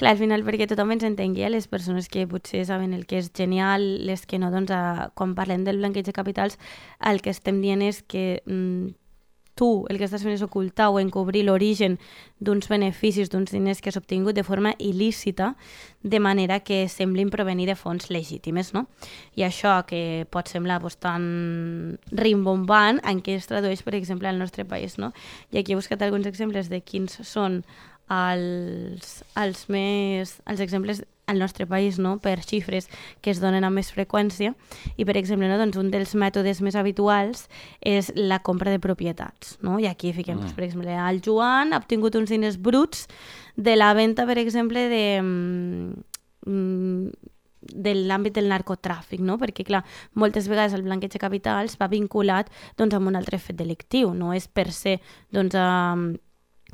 clar, 0.00 0.14
al 0.14 0.18
final, 0.22 0.40
perquè 0.46 0.64
tothom 0.66 0.94
ens 0.94 1.02
entengui, 1.04 1.42
eh? 1.44 1.50
les 1.52 1.66
persones 1.68 2.06
que 2.08 2.22
potser 2.26 2.62
saben 2.64 2.94
el 2.96 3.02
que 3.04 3.18
és 3.20 3.26
genial, 3.36 3.82
les 4.08 4.22
que 4.24 4.38
no, 4.40 4.48
doncs, 4.50 4.70
a, 4.72 5.10
quan 5.12 5.34
parlem 5.36 5.66
del 5.66 5.82
blanqueig 5.82 6.06
de 6.06 6.14
capitals, 6.16 6.56
el 7.04 7.20
que 7.20 7.28
estem 7.28 7.58
dient 7.60 7.82
és 7.84 7.98
que 8.00 8.40
mm, 8.46 8.94
tu 9.60 9.84
el 9.92 10.00
que 10.00 10.06
estàs 10.08 10.24
fent 10.24 10.32
és 10.32 10.44
ocultar 10.44 10.88
o 10.88 10.98
encobrir 11.02 11.44
l'origen 11.44 11.98
d'uns 12.40 12.70
beneficis, 12.72 13.28
d'uns 13.28 13.52
diners 13.52 13.82
que 13.84 13.92
has 13.92 13.98
obtingut 14.00 14.38
de 14.38 14.44
forma 14.46 14.72
il·lícita, 14.80 15.52
de 16.00 16.20
manera 16.24 16.62
que 16.64 16.86
semblin 16.88 17.28
provenir 17.28 17.66
de 17.68 17.76
fonts 17.76 18.08
legítimes, 18.08 18.72
no? 18.72 18.86
I 19.36 19.44
això 19.44 19.74
que 19.84 20.24
pot 20.32 20.48
semblar 20.48 20.80
pues, 20.80 20.96
tan 20.96 21.98
rimbombant, 22.08 23.02
en 23.04 23.20
què 23.20 23.36
es 23.36 23.50
tradueix, 23.50 23.84
per 23.84 23.98
exemple, 23.98 24.32
al 24.32 24.40
nostre 24.40 24.64
país, 24.64 24.96
no? 24.96 25.12
I 25.52 25.60
aquí 25.60 25.76
he 25.76 25.80
buscat 25.80 26.00
alguns 26.00 26.30
exemples 26.30 26.72
de 26.72 26.80
quins 26.80 27.20
són 27.28 27.60
els, 28.10 29.22
els 29.38 29.64
més... 29.72 30.36
els 30.46 30.60
exemples 30.60 31.04
al 31.30 31.38
nostre 31.38 31.64
país 31.66 31.98
no? 32.02 32.18
per 32.18 32.40
xifres 32.42 32.88
que 33.22 33.30
es 33.30 33.40
donen 33.40 33.62
amb 33.62 33.78
més 33.78 33.92
freqüència 33.94 34.50
i 34.98 35.06
per 35.06 35.16
exemple 35.20 35.48
no? 35.48 35.58
doncs 35.60 35.78
un 35.78 35.90
dels 35.92 36.16
mètodes 36.18 36.60
més 36.66 36.74
habituals 36.74 37.46
és 37.86 38.10
la 38.16 38.40
compra 38.42 38.72
de 38.74 38.82
propietats 38.82 39.56
no? 39.62 39.78
i 39.78 39.86
aquí 39.86 40.12
fiquem, 40.12 40.36
Mm. 40.40 40.42
doncs, 40.42 40.54
per 40.56 40.64
exemple 40.66 40.94
el 40.94 41.20
Joan 41.22 41.72
ha 41.72 41.78
obtingut 41.78 42.16
uns 42.18 42.30
diners 42.30 42.58
bruts 42.58 43.06
de 43.56 43.76
la 43.76 43.92
venda 43.94 44.26
per 44.26 44.38
exemple 44.38 44.88
de 44.90 45.04
mm, 45.22 47.10
de 47.60 47.92
l'àmbit 47.94 48.32
del 48.32 48.48
narcotràfic, 48.48 49.20
no? 49.20 49.36
perquè 49.38 49.66
clar, 49.68 49.82
moltes 50.14 50.48
vegades 50.48 50.72
el 50.74 50.82
blanqueig 50.82 51.12
de 51.12 51.20
capitals 51.20 51.76
va 51.78 51.90
vinculat 51.92 52.48
doncs, 52.78 52.94
amb 52.96 53.10
un 53.10 53.18
altre 53.20 53.38
fet 53.38 53.58
delictiu, 53.58 54.14
no 54.16 54.32
és 54.32 54.48
per 54.48 54.70
ser 54.72 54.96
doncs, 55.30 55.54
um, 55.60 56.14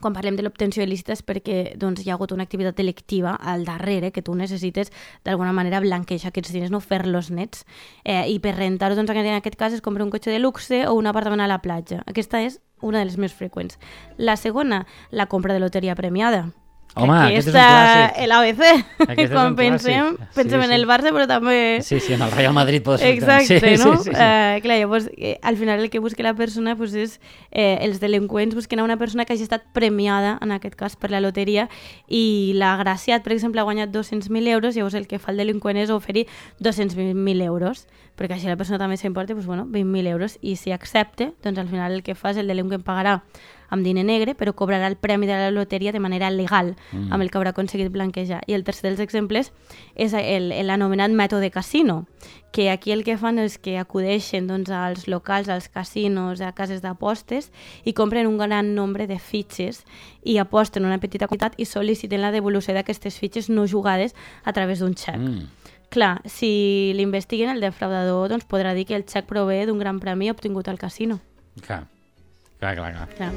quan 0.01 0.15
parlem 0.17 0.37
de 0.37 0.45
l'obtenció 0.45 0.85
il·lícita 0.85 1.15
és 1.17 1.23
perquè 1.27 1.77
doncs, 1.81 2.05
hi 2.05 2.11
ha 2.11 2.17
hagut 2.17 2.33
una 2.35 2.47
activitat 2.47 2.77
delictiva 2.77 3.37
al 3.37 3.65
darrere 3.65 4.13
que 4.13 4.23
tu 4.23 4.35
necessites 4.35 4.93
d'alguna 5.25 5.55
manera 5.57 5.81
blanquejar 5.81 6.33
aquests 6.33 6.53
diners, 6.53 6.75
no 6.75 6.81
fer-los 6.81 7.31
nets. 7.31 7.65
Eh, 8.05 8.25
I 8.29 8.39
per 8.41 8.57
rentar-ho, 8.57 8.97
doncs, 8.99 9.11
en 9.11 9.33
aquest 9.35 9.57
cas, 9.57 9.73
es 9.73 9.83
compra 9.83 10.05
un 10.05 10.11
cotxe 10.11 10.31
de 10.31 10.39
luxe 10.39 10.85
o 10.87 10.95
un 10.95 11.07
apartament 11.07 11.41
a 11.41 11.51
la 11.51 11.63
platja. 11.63 12.03
Aquesta 12.07 12.43
és 12.43 12.61
una 12.83 13.01
de 13.01 13.09
les 13.09 13.17
més 13.17 13.33
freqüents. 13.33 13.79
La 14.17 14.37
segona, 14.37 14.87
la 15.11 15.27
compra 15.27 15.55
de 15.55 15.61
loteria 15.61 15.95
premiada. 15.95 16.51
Home, 16.97 17.13
aquest 17.27 17.49
és 17.51 17.55
un 17.55 17.61
Aquesta, 17.61 18.13
clàssic. 18.17 18.29
l'ABC. 18.31 19.09
Aquest 19.13 19.33
Quan 19.35 19.55
pensem, 19.57 20.07
clàssic. 20.17 20.31
pensem 20.35 20.61
Sí, 20.61 20.65
en 20.65 20.71
sí. 20.71 20.77
el 20.79 20.87
Barça, 20.89 21.11
però 21.13 21.27
també... 21.29 21.57
Sí, 21.85 22.01
sí, 22.01 22.15
en 22.15 22.23
el 22.25 22.31
Real 22.33 22.55
Madrid 22.57 22.83
pot 22.83 22.99
ser. 23.03 23.11
Exacte, 23.13 23.59
sí, 23.61 23.83
no? 23.85 23.97
Sí, 23.99 24.05
sí, 24.05 24.11
sí. 24.11 24.17
Eh, 24.17 24.61
clar, 24.65 24.79
llavors, 24.81 25.11
eh, 25.19 25.39
al 25.43 25.59
final 25.59 25.81
el 25.81 25.91
que 25.91 25.99
busca 25.99 26.23
la 26.25 26.33
persona 26.35 26.75
pues, 26.75 26.95
és, 26.95 27.19
eh, 27.51 27.77
els 27.83 28.01
delinqüents 28.01 28.55
busquen 28.57 28.81
a 28.81 28.85
una 28.85 28.97
persona 28.97 29.27
que 29.27 29.35
hagi 29.35 29.43
estat 29.45 29.65
premiada, 29.75 30.39
en 30.41 30.53
aquest 30.57 30.75
cas, 30.75 30.97
per 30.97 31.11
la 31.11 31.21
loteria, 31.21 31.69
i 32.09 32.53
l'agraciat, 32.57 33.23
per 33.23 33.33
exemple, 33.37 33.61
ha 33.61 33.65
guanyat 33.69 33.91
200.000 33.93 34.49
euros, 34.49 34.75
llavors 34.75 34.95
el 34.95 35.07
que 35.07 35.19
fa 35.19 35.33
el 35.33 35.37
delinqüent 35.45 35.77
és 35.77 35.91
oferir 35.93 36.27
200.000 36.65 37.43
euros, 37.45 37.87
perquè 38.17 38.39
així 38.39 38.49
la 38.49 38.57
persona 38.57 38.79
també 38.81 38.97
s'importa, 38.97 39.35
pues, 39.35 39.45
bueno, 39.45 39.67
20.000 39.69 40.07
euros, 40.09 40.39
i 40.41 40.57
si 40.57 40.73
accepta, 40.73 41.33
doncs 41.45 41.59
al 41.59 41.69
final 41.69 41.93
el 41.93 42.03
que 42.03 42.15
fa 42.17 42.31
és 42.33 42.39
el 42.41 42.49
delinqüent 42.49 42.83
pagarà 42.83 43.21
amb 43.69 43.85
diner 43.85 44.05
negre, 44.05 44.35
però 44.37 44.55
cobrarà 44.55 44.87
el 44.87 44.97
premi 44.97 45.27
de 45.27 45.35
la 45.35 45.51
loteria 45.51 45.93
de 45.93 46.01
manera 46.01 46.31
legal, 46.31 46.77
Mm. 46.93 47.13
amb 47.13 47.23
el 47.23 47.31
que 47.31 47.39
haurà 47.39 47.51
aconseguit 47.51 47.91
blanquejar. 47.91 48.43
I 48.47 48.53
el 48.55 48.65
tercer 48.65 48.91
dels 48.91 49.01
exemples 49.01 49.53
és 49.95 50.13
el- 50.13 50.67
l'anomenat 50.67 51.11
mètode 51.11 51.51
casino, 51.51 52.07
que 52.53 52.71
aquí 52.71 52.93
el 52.93 53.05
que 53.05 53.19
fan 53.19 53.39
és 53.39 53.59
que 53.59 53.79
acudeixen 53.79 54.47
doncs, 54.47 54.71
als 54.71 55.09
locals, 55.09 55.49
als 55.49 55.69
casinos, 55.69 56.41
a 56.41 56.53
cases 56.53 56.81
d'apostes 56.81 57.51
i 57.85 57.93
compren 57.93 58.27
un 58.27 58.39
gran 58.39 58.75
nombre 58.75 59.07
de 59.07 59.19
fitxes 59.19 59.85
i 60.25 60.39
aposten 60.39 60.85
una 60.85 60.99
petita 60.99 61.27
quantitat 61.29 61.55
i 61.59 61.65
sol·liciten 61.65 62.21
la 62.21 62.33
devolució 62.33 62.73
d'aquestes 62.75 63.19
fitxes 63.19 63.51
no 63.51 63.67
jugades 63.67 64.15
a 64.45 64.53
través 64.53 64.79
d'un 64.79 64.95
xec. 64.95 65.17
Mm. 65.19 65.49
Clar, 65.89 66.21
si 66.25 66.93
l'investiguen, 66.97 67.49
el 67.51 67.61
defraudador 67.61 68.29
doncs, 68.29 68.47
podrà 68.49 68.75
dir 68.75 68.87
que 68.87 68.97
el 68.97 69.05
xec 69.07 69.25
prové 69.27 69.67
d'un 69.67 69.79
gran 69.79 70.01
premi 70.01 70.31
obtingut 70.31 70.67
al 70.69 70.79
casino. 70.79 71.21
Clar, 71.61 71.87
clar, 72.61 72.75
clar. 72.77 72.93
clar. 72.95 73.09
Clar. 73.17 73.33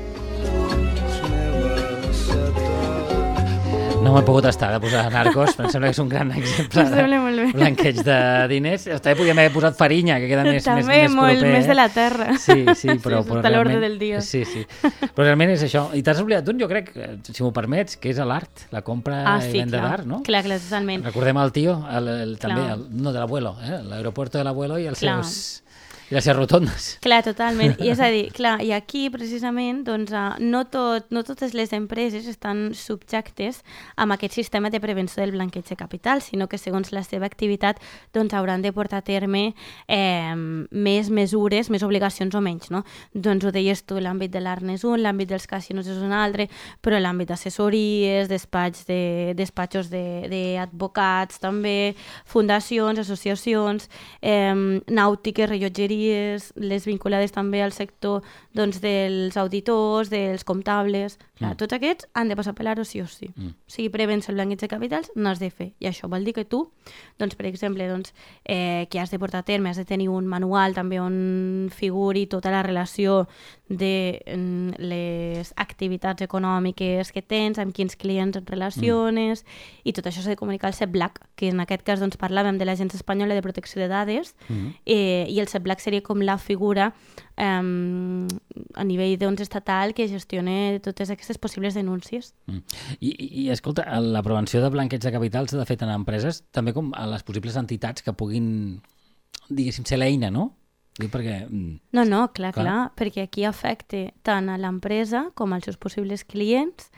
No 3.99 4.13
m'he 4.15 4.21
pogut 4.23 4.45
estar 4.47 4.69
de 4.71 4.77
posar 4.79 5.01
Narcos, 5.11 5.51
però 5.57 5.67
em 5.67 5.71
sembla 5.73 5.89
que 5.89 5.93
és 5.97 5.99
un 6.01 6.07
gran 6.09 6.29
exemple 6.31 6.85
de 6.87 7.49
blanqueig 7.51 7.97
de 8.07 8.15
diners. 8.49 8.85
També 9.03 9.15
podíem 9.19 9.41
haver 9.43 9.51
posat 9.53 9.75
Farinya, 9.77 10.15
que 10.23 10.29
queda 10.31 10.45
més, 10.47 10.63
També 10.65 10.85
més, 10.87 11.01
més 11.03 11.17
molt 11.17 11.35
proper. 11.35 11.51
més 11.51 11.65
eh? 11.65 11.67
de 11.67 11.75
la 11.75 11.87
terra. 11.93 12.29
Sí, 12.39 12.55
sí, 12.79 12.87
però... 13.03 13.19
Sí, 13.19 13.27
però 13.27 13.41
està 13.41 13.51
l'ordre 13.51 13.77
del 13.83 13.99
dia. 13.99 14.21
Sí, 14.25 14.45
sí. 14.47 14.63
Però 14.79 15.27
realment 15.27 15.51
és 15.57 15.67
això. 15.67 15.83
I 15.99 16.01
t'has 16.05 16.23
oblidat 16.23 16.47
d'un, 16.47 16.57
jo 16.63 16.71
crec, 16.71 16.93
eh, 16.95 17.11
si 17.27 17.43
m'ho 17.43 17.51
permets, 17.53 17.99
que 17.99 18.13
és 18.15 18.23
l'art, 18.23 18.65
la 18.73 18.81
compra 18.87 19.19
Ah, 19.35 19.37
i 19.43 19.51
sí, 19.51 19.57
venda 19.59 19.77
clar. 19.77 19.89
d'art, 19.91 20.07
no? 20.15 20.23
Clar, 20.25 20.45
clar, 20.47 20.61
totalment. 20.63 21.03
Recordem 21.11 21.43
el 21.43 21.51
tio, 21.59 21.75
el, 21.91 22.07
el, 22.23 22.37
també, 22.39 22.65
el, 22.77 22.87
no 23.03 23.11
de 23.11 23.19
l'abuelo, 23.19 23.57
eh? 23.67 23.81
l'aeropuerto 23.83 24.39
de 24.39 24.47
l'abuelo 24.47 24.79
i 24.79 24.87
els 24.89 25.03
Clar. 25.03 25.19
seus 25.27 25.65
I 26.09 26.15
les 26.15 26.25
rotondes. 26.33 26.97
Clar, 27.05 27.19
totalment. 27.21 27.75
I 27.77 27.91
és 27.93 27.99
a 28.01 28.07
dir, 28.09 28.31
clar, 28.37 28.55
i 28.65 28.71
aquí 28.73 29.03
precisament 29.13 29.83
doncs, 29.85 30.09
uh, 30.09 30.39
no, 30.41 30.63
tot, 30.65 31.05
no 31.13 31.21
totes 31.27 31.53
les 31.53 31.69
empreses 31.77 32.25
estan 32.31 32.71
subjectes 32.73 33.59
amb 33.93 34.15
aquest 34.15 34.33
sistema 34.33 34.71
de 34.73 34.81
prevenció 34.81 35.21
del 35.21 35.35
blanqueig 35.35 35.67
de 35.69 35.77
capital, 35.77 36.23
sinó 36.25 36.47
que 36.49 36.57
segons 36.57 36.89
la 36.95 37.03
seva 37.05 37.29
activitat 37.29 37.77
doncs, 38.15 38.33
hauran 38.33 38.65
de 38.65 38.71
portar 38.73 39.03
a 39.03 39.05
terme 39.05 39.53
eh, 39.85 40.33
més 40.71 41.11
mesures, 41.13 41.69
més 41.69 41.85
obligacions 41.85 42.33
o 42.33 42.41
menys. 42.41 42.71
No? 42.73 42.81
Doncs 43.13 43.45
ho 43.45 43.53
deies 43.53 43.85
tu, 43.85 44.01
l'àmbit 44.01 44.33
de 44.33 44.41
l'art 44.41 44.65
és 44.65 44.83
un, 44.83 44.97
l'àmbit 45.03 45.29
dels 45.29 45.45
casinos 45.47 45.87
és 45.87 46.01
un 46.01 46.11
altre, 46.11 46.49
però 46.81 46.97
l'àmbit 46.97 47.29
d'assessories, 47.29 48.27
despatx 48.33 48.87
de, 48.89 48.99
despatxos 49.37 49.93
d'advocats 49.93 51.37
també, 51.39 51.93
fundacions, 52.25 52.97
associacions, 53.05 53.85
eh, 54.25 54.81
nàutiques, 54.89 55.53
rellotgeries, 55.53 55.98
les 55.99 56.85
vinculades 56.87 57.33
també 57.35 57.61
al 57.63 57.73
sector 57.75 58.23
doncs, 58.55 58.79
dels 58.81 59.37
auditors, 59.37 60.09
dels 60.09 60.45
comptables... 60.47 61.19
Clar, 61.39 61.49
Mm. 61.49 61.57
Tots 61.59 61.73
aquests 61.75 62.07
han 62.13 62.29
de 62.29 62.35
passar 62.35 62.53
per 62.55 62.65
l'aro 62.67 62.83
sí 62.85 63.01
o 63.01 63.07
sí. 63.07 63.29
Mm. 63.35 63.53
O 63.55 63.71
sigui, 63.71 63.89
prevenció 63.93 64.31
el 64.31 64.37
blanqueig 64.39 64.59
de 64.59 64.67
capitals 64.67 65.11
n'has 65.15 65.39
de 65.39 65.49
fer. 65.49 65.69
I 65.79 65.87
això 65.87 66.09
vol 66.11 66.25
dir 66.27 66.33
que 66.35 66.45
tu, 66.45 66.65
doncs, 67.19 67.35
per 67.39 67.45
exemple, 67.47 67.87
doncs, 67.87 68.13
eh, 68.43 68.87
que 68.91 68.99
has 68.99 69.11
de 69.11 69.19
portar 69.19 69.41
a 69.41 69.47
terme, 69.47 69.69
has 69.69 69.79
de 69.79 69.85
tenir 69.85 70.09
un 70.09 70.27
manual 70.27 70.75
també 70.75 70.99
on 70.99 71.69
figuri 71.71 72.25
tota 72.27 72.51
la 72.51 72.63
relació 72.63 73.27
de 73.69 74.19
mm, 74.25 74.81
les 74.81 75.53
activitats 75.55 76.25
econòmiques 76.25 77.11
que 77.13 77.21
tens, 77.21 77.59
amb 77.61 77.73
quins 77.73 77.95
clients 77.95 78.35
et 78.37 78.49
relaciones, 78.49 79.45
mm. 79.45 79.81
i 79.85 79.93
tot 79.93 80.09
això 80.09 80.23
s'ha 80.25 80.33
de 80.33 80.39
comunicar 80.39 80.67
al 80.71 80.77
CEPLAC, 80.77 81.21
que 81.35 81.53
en 81.53 81.61
aquest 81.63 81.85
cas 81.87 82.01
doncs, 82.01 82.17
parlàvem 82.19 82.57
de 82.57 82.65
l'Agència 82.65 82.97
Espanyola 82.97 83.37
de 83.37 83.45
Protecció 83.45 83.81
de 83.81 83.87
Dades, 83.87 84.35
Mm. 84.49 84.73
eh, 84.85 85.25
i 85.29 85.39
el 85.39 85.47
CEPLAC 85.47 85.79
seria 85.89 86.05
com 86.05 86.21
la 86.21 86.37
figura 86.37 86.91
eh, 87.35 87.45
a 87.49 88.83
nivell 88.85 89.17
doncs, 89.17 89.41
estatal 89.41 89.95
que 89.97 90.07
gestiona 90.07 90.77
totes 90.85 91.09
aquestes 91.09 91.41
possibles 91.41 91.73
denúncies. 91.73 92.33
Mm. 92.45 92.61
I, 93.01 93.11
i, 93.43 93.49
escolta, 93.49 93.87
la 93.99 94.21
prevenció 94.25 94.61
de 94.61 94.69
blanqueig 94.69 95.01
de 95.01 95.11
capital 95.15 95.49
s'ha 95.49 95.57
de 95.59 95.65
fer 95.65 95.79
tant 95.81 95.89
a 95.89 95.97
empreses 95.97 96.43
també 96.53 96.73
com 96.77 96.93
a 96.93 97.07
les 97.09 97.25
possibles 97.25 97.57
entitats 97.59 98.05
que 98.05 98.13
puguin, 98.13 98.79
diguéssim, 99.49 99.87
ser 99.89 99.97
l'eina, 99.99 100.29
no? 100.29 100.51
Perquè... 100.99 101.45
mm, 101.47 101.75
No, 101.95 102.03
no, 102.03 102.25
clar, 102.35 102.51
Clar. 102.51 102.65
clar, 102.65 102.79
perquè 102.99 103.23
aquí 103.23 103.45
afecta 103.47 104.09
tant 104.21 104.49
a 104.51 104.57
l'empresa 104.59 105.29
com 105.33 105.53
als 105.55 105.69
seus 105.69 105.77
possibles 105.79 106.25
clients, 106.27 106.89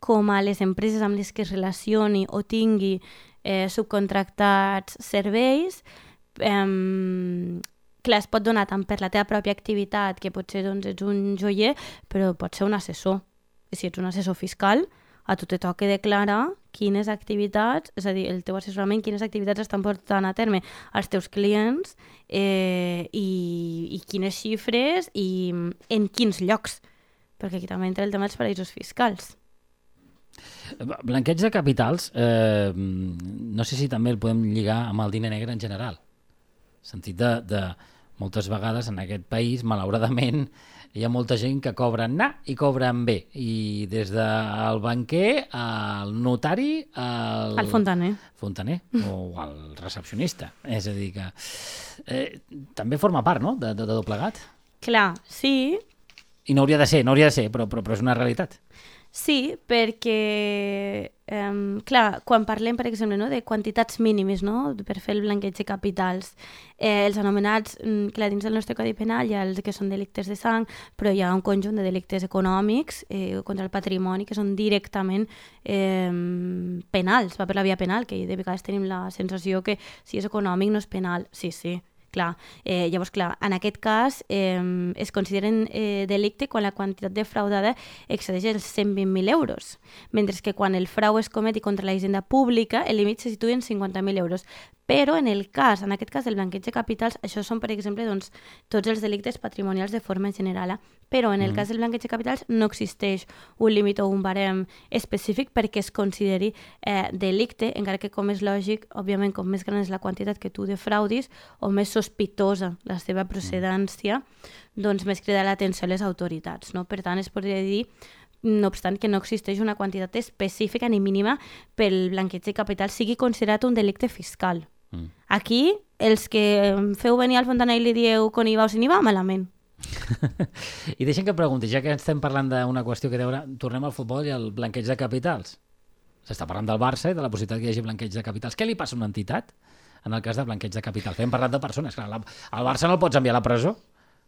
com 0.00 0.30
a 0.32 0.38
les 0.40 0.62
empreses 0.64 1.02
amb 1.04 1.18
les 1.20 1.28
que 1.36 1.44
es 1.44 1.50
relacioni 1.52 2.24
o 2.32 2.40
tingui 2.42 3.02
eh, 3.44 3.68
subcontractats 3.68 4.96
serveis. 5.04 5.82
Eh, 6.40 7.60
clar, 8.02 8.20
es 8.22 8.28
pot 8.30 8.44
donar 8.44 8.66
tant 8.70 8.84
per 8.88 9.00
la 9.02 9.10
teva 9.12 9.26
pròpia 9.28 9.54
activitat, 9.56 10.20
que 10.20 10.32
potser 10.34 10.64
doncs, 10.66 10.88
ets 10.90 11.04
un 11.06 11.36
joier, 11.40 11.74
però 12.08 12.32
pot 12.38 12.56
ser 12.56 12.66
un 12.68 12.76
assessor. 12.76 13.20
I 13.70 13.78
si 13.78 13.90
ets 13.90 14.00
un 14.00 14.08
assessor 14.10 14.34
fiscal, 14.34 14.86
a 15.30 15.36
tu 15.36 15.46
te 15.46 15.60
toca 15.62 15.86
declarar 15.86 16.50
quines 16.74 17.08
activitats, 17.08 17.92
és 17.98 18.06
a 18.06 18.14
dir, 18.16 18.26
el 18.30 18.42
teu 18.46 18.56
assessorament, 18.58 19.02
quines 19.04 19.22
activitats 19.22 19.62
estan 19.62 19.82
portant 19.84 20.26
a 20.26 20.32
terme 20.34 20.62
als 20.90 21.10
teus 21.10 21.28
clients 21.30 21.94
eh, 22.26 23.06
i, 23.12 23.28
i 23.94 24.00
quines 24.10 24.34
xifres 24.34 25.10
i 25.14 25.52
en 25.90 26.08
quins 26.08 26.40
llocs, 26.42 26.80
perquè 27.38 27.60
aquí 27.60 27.70
també 27.70 27.90
entra 27.90 28.06
el 28.06 28.14
tema 28.14 28.26
dels 28.26 28.38
paraïsos 28.40 28.74
fiscals. 28.74 29.36
Blanqueig 30.78 31.40
de 31.42 31.50
capitals, 31.50 32.10
eh, 32.14 32.72
no 32.74 33.66
sé 33.66 33.78
si 33.78 33.90
també 33.92 34.14
el 34.14 34.18
podem 34.18 34.44
lligar 34.54 34.84
amb 34.88 35.04
el 35.04 35.14
diner 35.14 35.30
negre 35.30 35.54
en 35.54 35.62
general. 35.62 35.98
Sentit 36.82 37.18
de, 37.18 37.32
de 37.44 37.62
moltes 38.20 38.50
vegades 38.52 38.90
en 38.92 39.00
aquest 39.00 39.24
país, 39.32 39.64
malauradament, 39.64 40.44
hi 40.92 41.04
ha 41.06 41.10
molta 41.12 41.36
gent 41.38 41.60
que 41.62 41.72
cobren 41.78 42.16
na 42.18 42.28
i 42.50 42.56
cobren 42.58 43.04
bé. 43.06 43.16
I 43.38 43.86
des 43.90 44.10
del 44.12 44.80
banquer 44.82 45.46
al 45.56 46.12
notari 46.22 46.80
al... 46.98 47.58
Al 47.62 47.70
fontaner. 47.70 48.12
fontaner 48.40 48.80
o 49.06 49.38
al 49.40 49.54
recepcionista. 49.78 50.50
És 50.64 50.88
a 50.90 50.96
dir 50.96 51.12
que 51.14 51.28
eh, 52.06 52.40
també 52.74 52.98
forma 52.98 53.22
part, 53.26 53.42
no?, 53.44 53.54
de, 53.60 53.72
de, 53.74 53.86
de 53.86 53.94
tot 54.00 54.08
plegat. 54.08 54.40
Clar, 54.80 55.12
sí, 55.28 55.78
I 56.50 56.54
no 56.56 56.64
hauria 56.64 56.78
de 56.80 56.86
ser, 56.88 57.04
no 57.04 57.12
hauria 57.12 57.28
de 57.28 57.34
ser, 57.36 57.50
però, 57.52 57.68
però, 57.70 57.84
però 57.84 57.94
és 57.94 58.02
una 58.02 58.16
realitat. 58.16 58.56
Sí, 59.12 59.56
perquè, 59.66 61.10
eh, 61.26 61.80
clar, 61.84 62.22
quan 62.24 62.44
parlem, 62.46 62.76
per 62.78 62.86
exemple, 62.86 63.16
no, 63.18 63.26
de 63.28 63.40
quantitats 63.42 63.98
mínimes 63.98 64.44
no, 64.46 64.76
per 64.86 65.00
fer 65.02 65.16
el 65.16 65.22
blanqueig 65.24 65.56
de 65.58 65.64
capitals, 65.66 66.36
eh, 66.78 67.06
els 67.08 67.18
anomenats, 67.18 67.76
mm, 67.82 68.12
clar, 68.14 68.30
dins 68.30 68.44
del 68.44 68.54
nostre 68.54 68.76
Codi 68.76 68.94
Penal 68.94 69.26
hi 69.26 69.34
ha 69.34 69.42
els 69.42 69.60
que 69.62 69.72
són 69.72 69.90
delictes 69.90 70.28
de 70.28 70.36
sang, 70.36 70.66
però 70.96 71.10
hi 71.12 71.22
ha 71.22 71.34
un 71.34 71.42
conjunt 71.42 71.74
de 71.74 71.82
delictes 71.82 72.22
econòmics 72.22 73.04
eh, 73.10 73.42
contra 73.42 73.64
el 73.64 73.70
patrimoni 73.70 74.24
que 74.24 74.34
són 74.34 74.54
directament 74.54 75.26
eh, 75.64 76.10
penals, 76.92 77.36
va 77.36 77.46
per 77.46 77.56
la 77.56 77.64
via 77.66 77.76
penal, 77.76 78.06
que 78.06 78.26
de 78.26 78.36
vegades 78.36 78.62
tenim 78.62 78.86
la 78.86 79.10
sensació 79.10 79.62
que 79.62 79.76
si 80.04 80.18
és 80.18 80.24
econòmic 80.24 80.70
no 80.70 80.78
és 80.78 80.86
penal. 80.86 81.26
Sí, 81.32 81.50
sí, 81.50 81.80
Clar, 82.10 82.36
eh, 82.64 82.88
llavors, 82.90 83.12
clar, 83.14 83.36
en 83.40 83.52
aquest 83.54 83.76
cas 83.78 84.24
eh, 84.28 84.58
es 84.96 85.12
consideren 85.12 85.68
eh, 85.70 86.06
delicte 86.08 86.48
quan 86.48 86.64
la 86.66 86.72
quantitat 86.72 87.14
defraudada 87.14 87.76
excedeix 88.08 88.48
els 88.50 88.66
120.000 88.66 89.30
euros, 89.30 89.78
mentre 90.10 90.34
que 90.42 90.54
quan 90.54 90.74
el 90.74 90.88
frau 90.88 91.18
es 91.18 91.28
cometi 91.30 91.60
contra 91.60 91.86
la 91.86 91.94
hisenda 91.94 92.22
pública, 92.22 92.82
el 92.82 92.96
límit 92.96 93.20
se 93.20 93.30
situa 93.30 93.52
en 93.52 93.62
50.000 93.62 94.18
euros. 94.18 94.46
Però 94.90 95.14
en 95.16 95.28
el 95.28 95.52
cas, 95.54 95.84
en 95.84 95.92
aquest 95.94 96.10
cas 96.10 96.24
del 96.26 96.34
blanqueig 96.34 96.64
de 96.66 96.72
capitals, 96.74 97.14
això 97.22 97.44
són, 97.46 97.60
per 97.62 97.68
exemple, 97.70 98.02
doncs, 98.08 98.32
tots 98.66 98.90
els 98.90 98.98
delictes 99.00 99.36
patrimonials 99.38 99.92
de 99.94 100.00
forma 100.02 100.32
general. 100.34 100.80
Però 101.08 101.30
en 101.32 101.42
el 101.42 101.52
Mm. 101.52 101.54
cas 101.54 101.68
del 101.68 101.78
blanqueig 101.78 102.02
de 102.02 102.08
capitals 102.08 102.44
no 102.48 102.66
existeix 102.66 103.28
un 103.58 103.72
límit 103.72 104.00
o 104.00 104.08
un 104.08 104.22
barem 104.22 104.66
específic 104.90 105.52
perquè 105.54 105.78
es 105.78 105.92
consideri 105.92 106.54
eh, 106.82 107.08
delicte, 107.12 107.72
encara 107.78 107.98
que 107.98 108.10
com 108.10 108.30
és 108.30 108.42
lògic, 108.42 108.88
òbviament, 108.90 109.32
com 109.32 109.46
més 109.46 109.64
gran 109.64 109.78
és 109.80 109.90
la 109.90 110.00
quantitat 110.00 110.38
que 110.38 110.50
tu 110.50 110.66
defraudis 110.66 111.30
o 111.60 111.70
més 111.70 111.88
sospitosa 111.88 112.76
la 112.82 112.98
seva 112.98 113.24
procedència, 113.26 114.24
doncs 114.74 115.06
més 115.06 115.20
crida 115.20 115.44
l'atenció 115.44 115.86
a 115.86 115.88
les 115.88 116.02
autoritats. 116.02 116.74
No? 116.74 116.84
Per 116.84 117.00
tant, 117.02 117.18
es 117.18 117.28
podria 117.30 117.62
dir 117.62 117.86
no 118.42 118.66
obstant 118.66 118.98
que 118.98 119.06
no 119.06 119.18
existeix 119.18 119.60
una 119.60 119.76
quantitat 119.76 120.16
específica 120.16 120.88
ni 120.88 120.98
mínima 120.98 121.38
pel 121.76 122.10
blanqueig 122.10 122.42
de 122.42 122.54
capital 122.54 122.90
sigui 122.90 123.14
considerat 123.14 123.62
un 123.64 123.74
delicte 123.74 124.08
fiscal. 124.08 124.66
Mm. 124.90 125.08
Aquí, 125.28 125.62
els 125.98 126.28
que 126.28 126.42
feu 126.98 127.16
venir 127.20 127.36
al 127.38 127.46
Fontaner 127.46 127.76
i 127.78 127.84
li 127.84 127.92
dieu 127.94 128.30
con 128.34 128.48
IVA 128.50 128.64
o 128.66 128.68
sin 128.72 128.82
IVA, 128.82 129.00
malament. 129.02 129.46
I 131.00 131.06
deixem 131.08 131.24
que 131.24 131.34
pregunti, 131.36 131.68
ja 131.70 131.80
que 131.84 131.94
estem 131.94 132.20
parlant 132.20 132.50
d'una 132.52 132.82
qüestió 132.84 133.10
que 133.12 133.20
deure, 133.20 133.44
tornem 133.62 133.84
al 133.86 133.94
futbol 133.96 134.26
i 134.26 134.32
al 134.34 134.50
blanqueig 134.56 134.86
de 134.88 134.96
capitals. 134.98 135.56
S'està 136.26 136.46
parlant 136.46 136.66
del 136.68 136.78
Barça 136.82 137.10
i 137.10 137.16
de 137.16 137.22
la 137.24 137.30
possibilitat 137.32 137.60
que 137.62 137.68
hi 137.70 137.72
hagi 137.72 137.84
blanqueig 137.86 138.12
de 138.12 138.22
capitals. 138.26 138.56
Què 138.58 138.66
li 138.68 138.76
passa 138.76 138.94
a 138.96 139.00
una 139.00 139.08
entitat 139.08 139.54
en 140.04 140.12
el 140.16 140.22
cas 140.24 140.36
de 140.36 140.44
blanqueig 140.48 140.74
de 140.74 140.82
capitals? 140.84 141.18
Hem 141.22 141.30
parlat 141.32 141.54
de 141.54 141.60
persones, 141.62 141.94
clar, 141.96 142.08
la, 142.12 142.20
al 142.50 142.66
Barça 142.66 142.88
no 142.90 142.98
el 142.98 143.02
pots 143.02 143.16
enviar 143.16 143.34
a 143.34 143.38
la 143.38 143.42
presó, 143.46 143.76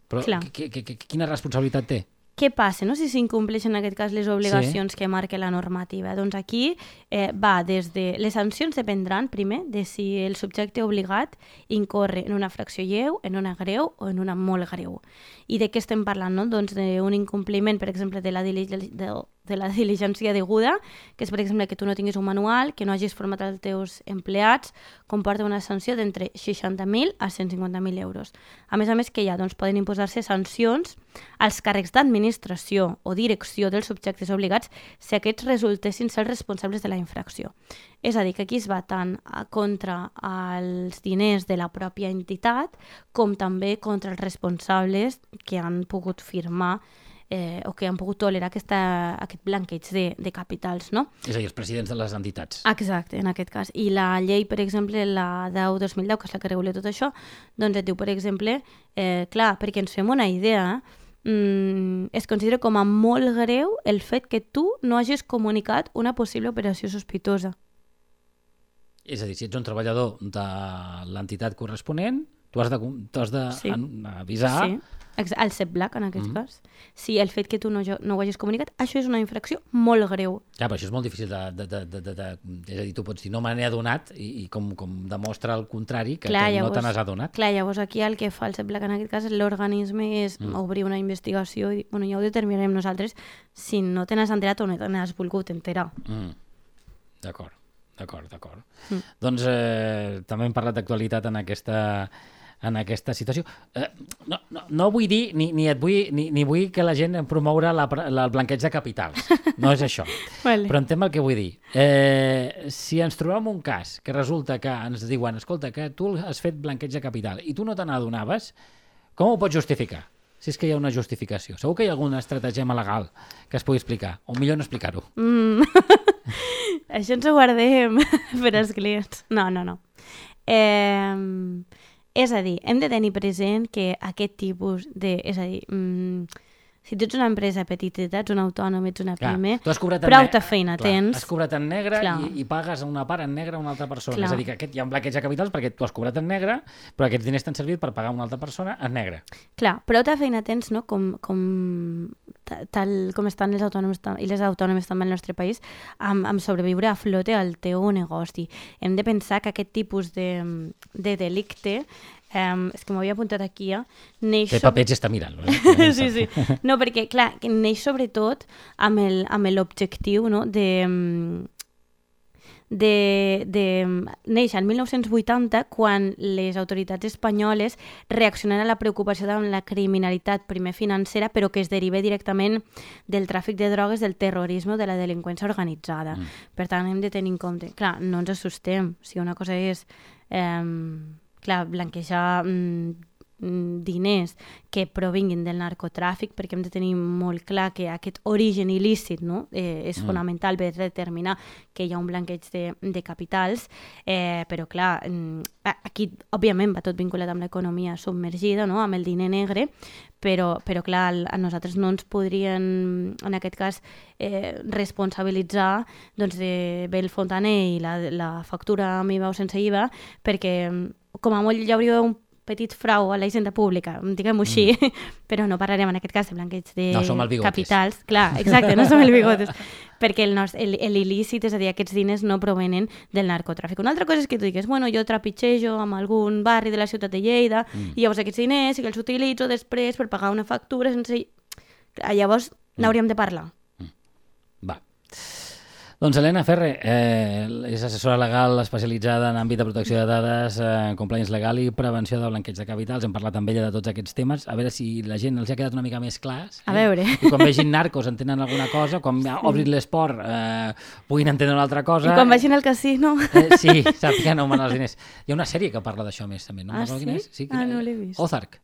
però 0.08 0.22
qui- 0.52 0.70
qui- 0.72 0.82
qui- 0.86 0.96
quina 1.04 1.26
responsabilitat 1.28 1.86
té? 1.90 2.00
Què 2.32 2.48
passa 2.48 2.86
no? 2.88 2.94
si 2.96 3.10
s'incompleixen 3.12 3.74
en 3.74 3.82
aquest 3.82 3.96
cas 3.98 4.14
les 4.16 4.28
obligacions 4.32 4.94
sí. 4.94 4.98
que 4.98 5.08
marca 5.08 5.36
la 5.38 5.50
normativa? 5.52 6.14
Doncs 6.16 6.34
aquí 6.38 6.78
eh, 7.10 7.28
va 7.36 7.60
des 7.62 7.92
de... 7.92 8.16
Les 8.18 8.34
sancions 8.38 8.74
dependran, 8.76 9.28
primer, 9.28 9.62
de 9.68 9.84
si 9.84 10.16
el 10.24 10.36
subjecte 10.40 10.82
obligat 10.82 11.36
incorre 11.68 12.24
en 12.24 12.32
una 12.32 12.48
fracció 12.48 12.86
lleu, 12.88 13.20
en 13.22 13.36
una 13.36 13.54
greu 13.54 13.92
o 13.98 14.08
en 14.08 14.18
una 14.18 14.34
molt 14.34 14.70
greu. 14.72 15.02
I 15.46 15.60
de 15.60 15.68
què 15.68 15.82
estem 15.82 16.06
parlant? 16.08 16.34
No? 16.38 16.48
Doncs 16.48 16.72
d'un 16.78 17.14
incompliment, 17.14 17.78
per 17.78 17.92
exemple, 17.92 18.24
de 18.24 18.32
la, 18.32 18.42
de, 18.42 19.12
de 19.44 19.56
la 19.56 19.68
diligència 19.80 20.32
deguda, 20.32 20.76
que 21.16 21.26
és, 21.26 21.30
per 21.30 21.40
exemple, 21.42 21.66
que 21.68 21.76
tu 21.76 21.86
no 21.86 21.96
tinguis 21.98 22.16
un 22.16 22.26
manual, 22.26 22.74
que 22.74 22.86
no 22.86 22.94
hagis 22.94 23.14
format 23.14 23.42
els 23.44 23.60
teus 23.62 24.00
empleats, 24.06 24.72
comporta 25.10 25.44
una 25.44 25.60
sanció 25.60 25.96
d'entre 25.98 26.30
60.000 26.34 27.16
a 27.18 27.28
150.000 27.28 27.98
euros. 28.00 28.32
A 28.68 28.78
més 28.80 28.88
a 28.88 28.96
més, 28.98 29.10
que 29.10 29.26
ha? 29.28 29.38
Doncs 29.40 29.56
poden 29.58 29.80
imposar-se 29.80 30.22
sancions 30.22 30.96
als 31.38 31.60
càrrecs 31.60 31.92
d'administració 31.92 32.98
o 33.02 33.14
direcció 33.14 33.70
dels 33.70 33.90
subjectes 33.90 34.30
obligats 34.30 34.70
si 34.98 35.16
aquests 35.16 35.46
resultessin 35.48 36.10
ser 36.10 36.26
responsables 36.28 36.82
de 36.82 36.88
la 36.92 37.00
infracció. 37.00 37.52
És 38.02 38.16
a 38.16 38.24
dir, 38.24 38.34
que 38.34 38.46
aquí 38.46 38.58
es 38.58 38.68
va 38.70 38.82
tant 38.82 39.18
a 39.24 39.44
contra 39.44 40.10
els 40.22 41.02
diners 41.02 41.46
de 41.46 41.58
la 41.58 41.70
pròpia 41.70 42.10
entitat 42.10 42.74
com 43.12 43.36
també 43.38 43.76
contra 43.78 44.12
els 44.12 44.20
responsables 44.20 45.20
que 45.44 45.58
han 45.58 45.84
pogut 45.84 46.22
firmar 46.22 46.80
eh, 47.32 47.62
o 47.64 47.72
que 47.72 47.86
han 47.88 47.96
pogut 47.96 48.18
tolerar 48.20 48.50
aquesta, 48.50 48.78
aquest 49.24 49.40
blanqueig 49.48 49.86
de, 49.96 50.04
de 50.20 50.32
capitals, 50.36 50.90
no? 50.92 51.06
És 51.24 51.32
a 51.32 51.40
dir, 51.40 51.46
els 51.48 51.56
presidents 51.56 51.88
de 51.88 51.96
les 51.96 52.12
entitats. 52.12 52.60
Exacte, 52.68 53.16
en 53.16 53.30
aquest 53.30 53.48
cas. 53.54 53.70
I 53.72 53.88
la 53.96 54.20
llei, 54.20 54.44
per 54.50 54.60
exemple, 54.60 55.06
la 55.08 55.48
10-2010, 55.54 56.18
que 56.20 56.28
és 56.28 56.34
la 56.36 56.42
que 56.42 56.50
regula 56.52 56.74
tot 56.76 56.90
això, 56.90 57.08
doncs 57.56 57.80
et 57.80 57.88
diu, 57.88 57.96
per 57.96 58.10
exemple, 58.12 58.58
eh, 59.00 59.24
clar, 59.32 59.54
perquè 59.62 59.80
ens 59.80 59.96
fem 59.96 60.12
una 60.12 60.28
idea, 60.28 60.82
mm, 61.24 62.12
es 62.12 62.28
considera 62.28 62.60
com 62.60 62.76
a 62.76 62.84
molt 62.84 63.32
greu 63.40 63.78
el 63.88 64.02
fet 64.04 64.28
que 64.28 64.42
tu 64.44 64.66
no 64.82 65.00
hagis 65.00 65.24
comunicat 65.24 65.88
una 65.94 66.12
possible 66.14 66.52
operació 66.52 66.92
sospitosa. 66.92 67.54
És 69.08 69.22
a 69.22 69.26
dir, 69.26 69.34
si 69.40 69.48
ets 69.48 69.56
un 69.56 69.64
treballador 69.64 70.18
de 70.20 70.46
l'entitat 71.08 71.56
corresponent, 71.56 72.26
Tu 72.52 72.60
has 72.60 72.70
de, 72.70 72.78
tu 73.10 73.20
has 73.20 73.30
de 73.32 73.50
Sí. 73.52 73.70
avisar... 74.16 74.66
Sí. 74.68 74.80
El 75.14 75.52
CEP 75.52 75.72
Black, 75.74 75.94
en 75.96 76.04
aquest 76.04 76.24
Mhm. 76.26 76.32
cas. 76.34 76.62
Si 76.94 77.18
el 77.18 77.28
fet 77.28 77.46
que 77.46 77.58
tu 77.58 77.68
no, 77.68 77.82
no 78.00 78.14
ho 78.16 78.20
hagis 78.22 78.38
comunicat, 78.38 78.70
això 78.78 78.98
és 78.98 79.06
una 79.06 79.18
infracció 79.20 79.60
molt 79.70 80.08
greu. 80.08 80.38
Ja, 80.58 80.68
però 80.70 80.78
això 80.78 80.86
és 80.88 80.90
molt 80.90 81.04
difícil 81.04 81.28
de... 81.28 81.52
de, 81.52 81.66
de, 81.66 81.84
de, 81.84 82.00
de, 82.00 82.14
de 82.14 82.38
és 82.72 82.78
a 82.80 82.82
dir, 82.82 82.94
tu 82.94 83.04
pots 83.04 83.22
dir, 83.22 83.30
no 83.30 83.42
me 83.42 83.52
n'he 83.54 83.66
adonat 83.66 84.10
i, 84.16 84.42
i 84.42 84.48
com, 84.48 84.70
com 84.74 85.06
demostra 85.10 85.52
el 85.54 85.66
contrari, 85.68 86.16
que, 86.16 86.28
Clar, 86.28 86.46
que 86.50 86.58
no 86.60 86.64
llavors- 86.70 86.72
te 86.78 86.82
n'has 86.82 86.96
adonat. 86.96 87.34
Clar, 87.36 87.52
llavors 87.52 87.78
aquí 87.78 88.00
el 88.00 88.16
que 88.16 88.30
fa 88.30 88.46
el 88.46 88.54
CEP 88.54 88.66
Black 88.72 88.84
en 88.88 88.90
aquest 88.96 89.10
cas, 89.10 89.30
l'organisme 89.30 90.24
és 90.24 90.40
Mm. 90.40 90.54
obrir 90.56 90.84
una 90.86 90.96
investigació 90.98 91.70
i 91.72 91.76
dir, 91.76 91.86
bueno, 91.90 92.06
ja 92.08 92.16
ho 92.16 92.22
determinarem 92.22 92.72
nosaltres 92.72 93.14
si 93.52 93.82
no 93.82 94.06
te 94.06 94.16
n'has 94.16 94.30
enterat 94.30 94.62
o 94.62 94.66
no 94.66 94.78
te 94.78 94.88
n'has 94.88 95.14
volgut 95.14 95.50
enterar. 95.50 95.92
Mm. 96.08 96.32
D'acord, 97.20 97.52
d'acord, 97.98 98.30
d'acord. 98.30 98.64
Mm. 98.90 99.02
Doncs 99.20 99.44
eh, 99.46 100.22
també 100.26 100.46
hem 100.46 100.54
parlat 100.54 100.74
d'actualitat 100.74 101.26
en 101.26 101.36
aquesta 101.36 102.10
en 102.62 102.78
aquesta 102.78 103.14
situació. 103.14 103.44
Eh, 103.74 103.88
no, 104.30 104.38
no, 104.50 104.64
no 104.68 104.90
vull 104.94 105.08
dir, 105.10 105.32
ni, 105.38 105.50
ni, 105.56 105.66
et 105.70 105.80
vull, 105.80 106.12
ni, 106.14 106.28
ni 106.34 106.44
vull 106.48 106.70
que 106.74 106.84
la 106.86 106.94
gent 106.98 107.18
promoure 107.30 107.72
la, 107.74 107.88
la, 107.90 108.26
el 108.26 108.34
blanqueig 108.34 108.62
de 108.62 108.70
capitals. 108.72 109.26
No 109.62 109.74
és 109.74 109.82
això. 109.84 110.06
Vale. 110.46 110.68
Però 110.70 110.82
entenc 110.82 111.08
el 111.08 111.12
que 111.14 111.24
vull 111.24 111.38
dir. 111.38 111.50
Eh, 111.74 112.70
si 112.72 113.02
ens 113.02 113.18
trobem 113.18 113.50
un 113.50 113.60
cas 113.66 113.98
que 114.04 114.14
resulta 114.14 114.60
que 114.62 114.72
ens 114.72 115.06
diuen 115.10 115.40
escolta, 115.42 115.72
que 115.74 115.90
tu 115.90 116.14
has 116.20 116.40
fet 116.44 116.58
blanqueig 116.62 116.94
de 116.94 117.04
capital 117.04 117.42
i 117.42 117.54
tu 117.56 117.66
no 117.66 117.76
te 117.78 117.86
n'adonaves, 117.88 118.52
com 119.18 119.32
ho 119.32 119.38
pots 119.40 119.58
justificar? 119.58 120.06
Si 120.42 120.50
és 120.50 120.56
que 120.58 120.66
hi 120.66 120.72
ha 120.74 120.78
una 120.78 120.90
justificació. 120.90 121.54
Segur 121.54 121.76
que 121.78 121.84
hi 121.86 121.90
ha 121.90 121.92
alguna 121.94 122.18
estratagema 122.18 122.74
legal 122.74 123.12
que 123.48 123.60
es 123.60 123.62
pugui 123.62 123.78
explicar. 123.78 124.16
O 124.26 124.34
millor 124.34 124.58
no 124.58 124.64
explicar-ho. 124.66 125.04
Mm. 125.14 125.62
Això 126.98 127.14
ens 127.14 127.28
ho 127.30 127.34
guardem 127.36 128.00
per 128.42 128.54
als 128.58 128.72
clients. 128.74 129.22
No, 129.30 129.46
no, 129.54 129.62
no. 129.68 129.78
Eh, 130.50 131.14
és 132.14 132.32
a 132.32 132.42
dir, 132.44 132.58
hem 132.64 132.80
de 132.82 132.88
tenir 132.92 133.12
present 133.12 133.66
que 133.72 133.92
aquest 134.00 134.36
tipus 134.40 134.88
de... 134.94 135.16
És 135.24 135.38
a 135.38 135.46
dir, 135.48 135.62
mm, 135.68 136.26
si 136.82 136.96
tu 136.98 137.04
ets 137.06 137.14
una 137.14 137.26
empresa 137.30 137.62
petiteta, 137.64 138.20
ets 138.24 138.32
un 138.34 138.40
autònom, 138.42 138.84
ets 138.90 139.00
una 139.04 139.14
Clar, 139.16 139.36
pime, 139.36 139.58
tu 139.62 139.70
has 139.70 139.78
cobrat 139.78 140.02
prou 140.02 140.26
ta 140.32 140.40
feina 140.42 140.74
clar, 140.76 140.90
tens. 140.90 141.16
Has 141.20 141.26
cobrat 141.30 141.52
en 141.54 141.68
negre 141.70 142.00
Clar. 142.02 142.16
i, 142.26 142.40
i 142.42 142.44
pagues 142.48 142.82
una 142.82 143.04
part 143.06 143.22
en 143.22 143.34
negre 143.34 143.56
a 143.56 143.60
una 143.62 143.70
altra 143.70 143.86
persona. 143.86 144.16
Clar. 144.16 144.26
És 144.26 144.34
a 144.34 144.38
dir, 144.40 144.46
que 144.48 144.56
aquest, 144.56 144.74
hi 144.74 144.80
ha 144.82 144.86
un 144.86 144.90
blanqueig 144.90 145.14
de 145.14 145.22
capitals 145.22 145.52
perquè 145.54 145.70
tu 145.76 145.86
has 145.86 145.94
cobrat 145.94 146.18
en 146.18 146.26
negre, 146.26 146.58
però 146.96 147.06
aquests 147.06 147.24
diners 147.28 147.46
t'han 147.46 147.54
servit 147.58 147.78
per 147.82 147.92
pagar 147.94 148.10
una 148.10 148.26
altra 148.26 148.38
persona 148.42 148.76
en 148.82 148.92
negre. 148.98 149.22
Clar, 149.56 149.76
prou 149.86 150.02
ta 150.02 150.16
feina 150.18 150.42
tens, 150.42 150.72
no?, 150.74 150.82
com, 150.90 151.12
com, 151.22 152.08
ta- 152.44 152.64
tal 152.74 153.12
com 153.14 153.30
estan 153.30 153.54
els 153.54 153.62
autònoms 153.62 154.02
i 154.18 154.26
les 154.26 154.42
autònomes 154.42 154.88
també 154.90 155.06
al 155.06 155.14
nostre 155.14 155.34
país, 155.38 155.62
amb, 155.98 156.26
amb 156.26 156.42
sobreviure 156.42 156.90
a 156.90 156.96
flote 156.98 157.34
al 157.38 157.56
teu 157.62 157.86
negoci. 157.94 158.48
Hem 158.80 158.96
de 158.98 159.04
pensar 159.06 159.40
que 159.40 159.54
aquest 159.54 159.70
tipus 159.72 160.12
de, 160.16 160.72
de 160.94 161.16
delicte, 161.16 161.84
eh, 162.34 162.70
és 162.74 162.84
que 162.84 162.92
m'havia 162.92 163.12
apuntat 163.16 163.40
aquí, 163.44 163.72
eh, 163.76 163.82
neix... 164.20 164.50
Té 164.50 164.60
sobre- 164.62 164.82
i 164.84 164.96
està 164.96 165.08
mirant-lo. 165.12 165.44
Eh? 165.46 165.92
sí, 165.98 166.10
sí. 166.10 166.28
No, 166.66 166.78
perquè, 166.80 167.08
clar, 167.08 167.32
neix 167.48 167.82
sobretot 167.84 168.46
amb 168.78 168.98
el- 169.04 169.26
amb 169.30 169.52
l'objectiu 169.52 170.28
no, 170.32 170.44
de, 170.46 170.68
mm, 170.86 171.44
de, 172.72 173.44
de... 173.52 173.64
Neix 174.32 174.54
el 174.56 174.64
1980 174.64 175.64
quan 175.68 176.14
les 176.16 176.56
autoritats 176.56 177.04
espanyoles 177.04 177.76
reaccionen 178.08 178.62
a 178.62 178.64
la 178.64 178.78
preocupació 178.80 179.26
davant 179.28 179.50
la 179.52 179.60
criminalitat 179.60 180.46
primer 180.48 180.72
financera 180.72 181.28
però 181.28 181.50
que 181.52 181.60
es 181.60 181.68
deriva 181.68 182.00
directament 182.00 182.62
del 183.06 183.28
tràfic 183.28 183.58
de 183.60 183.68
drogues, 183.74 184.00
del 184.00 184.16
terrorisme 184.16 184.74
o 184.74 184.80
de 184.80 184.86
la 184.88 184.96
delinqüència 184.96 185.44
organitzada. 185.50 186.16
Mm. 186.16 186.30
Per 186.56 186.68
tant, 186.72 186.88
hem 186.88 187.02
de 187.04 187.10
tenir 187.12 187.34
en 187.34 187.38
compte... 187.38 187.74
Clar, 187.76 187.98
no 188.00 188.22
ens 188.24 188.32
assustem. 188.32 188.94
Si 189.04 189.20
una 189.20 189.34
cosa 189.36 189.52
és... 189.58 189.84
Eh, 190.30 190.64
clar, 191.42 191.66
blanquejar 191.68 192.44
mm, 192.46 192.92
mm, 193.42 193.82
diners 193.84 194.36
que 194.70 194.86
provinguin 194.86 195.42
del 195.44 195.58
narcotràfic, 195.60 196.32
perquè 196.38 196.56
hem 196.56 196.62
de 196.62 196.70
tenir 196.72 196.94
molt 196.96 197.42
clar 197.44 197.72
que 197.74 197.88
aquest 197.90 198.20
origen 198.24 198.70
il·lícit 198.70 199.20
no? 199.20 199.48
eh, 199.52 199.82
és 199.90 199.98
Mm. 199.98 200.06
fonamental 200.06 200.56
per 200.56 200.72
determinar 200.72 201.36
que 201.74 201.84
hi 201.84 201.92
ha 201.92 201.98
un 201.98 202.06
blanqueig 202.06 202.46
de, 202.52 202.74
de 202.80 203.02
capitals, 203.02 203.68
eh, 204.06 204.44
però 204.48 204.68
clar, 204.68 205.02
mm, 205.08 205.42
aquí 205.64 206.10
òbviament 206.30 206.72
va 206.74 206.80
tot 206.80 206.96
vinculat 206.96 207.28
amb 207.28 207.42
l'economia 207.42 207.96
submergida, 207.96 208.66
no? 208.66 208.80
amb 208.80 208.94
el 208.94 209.04
diner 209.04 209.28
negre, 209.28 209.68
però, 210.22 210.62
però 210.62 210.82
clar, 210.86 211.26
a 211.28 211.36
nosaltres 211.36 211.76
no 211.76 211.90
ens 211.90 212.04
podrien, 212.04 213.16
en 213.26 213.34
aquest 213.34 213.56
cas, 213.56 213.82
eh, 214.18 214.54
responsabilitzar 214.64 215.84
doncs, 216.16 216.38
de 216.38 216.86
Bel 216.88 217.10
Fontaner 217.10 217.76
i 217.76 217.78
la, 217.82 217.98
la 218.10 218.32
factura 218.44 219.00
amb 219.00 219.10
IVA 219.10 219.28
o 219.28 219.34
sense 219.34 219.58
IVA, 219.58 219.90
perquè 220.22 220.70
mm, 220.70 220.90
com 221.20 221.34
a 221.34 221.42
molt 221.42 221.58
hi 221.58 221.70
hauria 221.72 222.00
un 222.00 222.16
petit 222.44 222.72
frau 222.74 223.12
a 223.12 223.16
la 223.18 223.26
hisenda 223.26 223.52
pública, 223.54 224.00
diguem-ho 224.02 224.42
així, 224.42 224.72
però 225.30 225.44
no 225.46 225.58
parlarem 225.60 225.88
en 225.92 225.96
aquest 226.00 226.12
cas 226.12 226.28
de 226.28 226.34
blanqueig 226.34 226.72
de 226.74 226.88
No 226.92 227.04
som 227.06 227.20
el 227.22 227.28
Bigotes. 227.30 227.50
capitals. 227.52 228.00
Clar, 228.04 228.32
exacte, 228.40 228.74
no 228.74 228.84
som 228.88 229.00
el 229.00 229.12
bigotes. 229.14 229.48
perquè 230.02 230.24
el 230.26 230.34
nostre, 230.34 230.60
el, 230.64 230.74
el 230.82 230.96
il·lícit, 230.98 231.44
és 231.46 231.54
a 231.54 231.58
dir, 231.62 231.68
aquests 231.70 231.94
diners 231.94 232.24
no 232.26 232.40
provenen 232.42 232.88
del 233.14 233.28
narcotràfic. 233.30 233.78
Una 233.78 233.92
altra 233.94 234.04
cosa 234.08 234.18
és 234.18 234.26
que 234.26 234.40
tu 234.40 234.44
digues, 234.44 234.66
bueno, 234.66 234.88
jo 234.90 235.04
trepitgejo 235.06 235.76
amb 235.78 235.94
algun 235.94 236.42
barri 236.42 236.72
de 236.74 236.80
la 236.82 236.88
ciutat 236.90 237.12
de 237.14 237.20
Lleida 237.22 237.64
Mm. 237.72 237.92
i 237.94 238.02
llavors 238.02 238.18
aquests 238.18 238.38
diners 238.42 238.74
sí 238.76 238.82
que 238.82 238.88
els 238.90 238.98
utilitzo 238.98 239.46
després 239.46 239.96
per 239.96 240.08
pagar 240.08 240.32
una 240.34 240.44
factura 240.44 240.90
sense... 240.90 241.28
Llavors 242.10 242.50
Mm. 242.50 242.82
n'hauríem 242.82 243.06
de 243.06 243.14
parlar. 243.14 243.52
Doncs 246.02 246.16
Helena 246.18 246.40
Ferre 246.42 246.80
eh, 246.82 247.46
és 247.70 247.82
assessora 247.86 248.16
legal 248.18 248.58
especialitzada 248.58 249.28
en 249.30 249.36
àmbit 249.38 249.60
de 249.60 249.66
protecció 249.68 250.00
de 250.00 250.06
dades, 250.08 250.56
eh, 250.58 250.96
compliance 250.98 251.30
legal 251.30 251.60
i 251.62 251.68
prevenció 251.70 252.18
de 252.18 252.26
blanqueig 252.26 252.58
de 252.58 252.66
capitals. 252.66 253.06
Hem 253.06 253.14
parlat 253.14 253.38
amb 253.38 253.52
ella 253.52 253.68
de 253.68 253.76
tots 253.76 253.92
aquests 253.92 254.16
temes. 254.18 254.48
A 254.50 254.56
veure 254.58 254.72
si 254.74 254.88
la 255.06 255.14
gent 255.22 255.38
els 255.38 255.52
ha 255.54 255.56
quedat 255.60 255.76
una 255.78 255.84
mica 255.86 256.00
més 256.02 256.18
clars. 256.18 256.58
A 256.66 256.74
veure. 256.74 257.06
I 257.06 257.30
quan 257.30 257.44
vegin 257.46 257.70
narcos 257.70 258.10
entenen 258.10 258.42
alguna 258.42 258.66
cosa, 258.72 258.98
quan 258.98 259.22
obrin 259.46 259.70
l'esport 259.70 260.18
eh, 260.26 260.74
puguin 261.06 261.30
entendre 261.36 261.54
una 261.54 261.68
altra 261.68 261.84
cosa. 261.86 262.10
I 262.10 262.18
quan 262.18 262.34
vagin 262.34 262.58
al 262.58 262.66
casino... 262.66 263.14
Eh, 263.30 263.60
sí, 263.62 263.78
sàpiguen 264.02 264.42
on 264.42 264.50
van 264.50 264.66
els 264.66 264.74
diners. 264.74 264.98
Hi 265.22 265.30
ha 265.30 265.38
una 265.38 265.46
sèrie 265.46 265.70
que 265.70 265.86
parla 265.86 266.10
d'això 266.10 266.26
més, 266.26 266.50
també. 266.50 266.66
No? 266.66 266.82
Ah, 266.82 266.90
sí? 266.90 267.06
és. 267.14 267.46
Ah, 267.46 267.62
no 267.62 267.78
l'he 267.78 267.94
vist. 267.94 268.18
Ozark. 268.18 268.58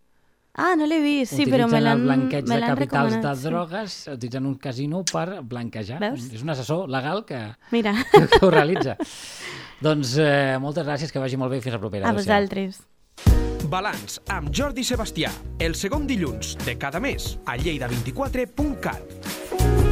Ah, 0.59 0.75
no 0.77 0.89
l'he 0.91 0.99
vist, 1.01 1.37
sí, 1.39 1.45
però 1.47 1.69
me 1.71 1.79
Utilitzen 1.79 1.85
l'han 1.87 2.01
el 2.01 2.05
blanqueig 2.09 2.49
me 2.51 2.57
de 2.59 2.67
capitals 2.67 3.15
de 3.23 3.35
sí. 3.39 3.47
drogues, 3.47 3.95
utilitzen 4.11 4.47
un 4.51 4.57
casino 4.59 5.05
per 5.07 5.39
blanquejar. 5.47 6.01
Veus? 6.03 6.27
És 6.35 6.43
un 6.43 6.51
assessor 6.51 6.89
legal 6.91 7.23
que, 7.29 7.39
Mira, 7.71 7.95
que 8.13 8.27
ho 8.43 8.51
realitza. 8.51 8.97
doncs 9.81 10.17
eh, 10.19 10.59
moltes 10.61 10.87
gràcies, 10.89 11.13
que 11.15 11.23
vagi 11.23 11.39
molt 11.39 11.55
bé 11.55 11.63
i 11.63 11.65
fins 11.65 11.79
la 11.79 11.83
propera. 11.83 12.11
a 12.11 12.17
vosaltres. 12.17 12.83
Balanç 13.69 14.19
amb 14.33 14.49
Jordi 14.55 14.85
Sebastià, 14.87 15.31
el 15.61 15.75
segon 15.77 16.07
dilluns 16.09 16.57
de 16.65 16.79
cada 16.79 17.01
mes 17.05 17.37
a 17.47 17.57
lleida24.cat. 17.59 19.88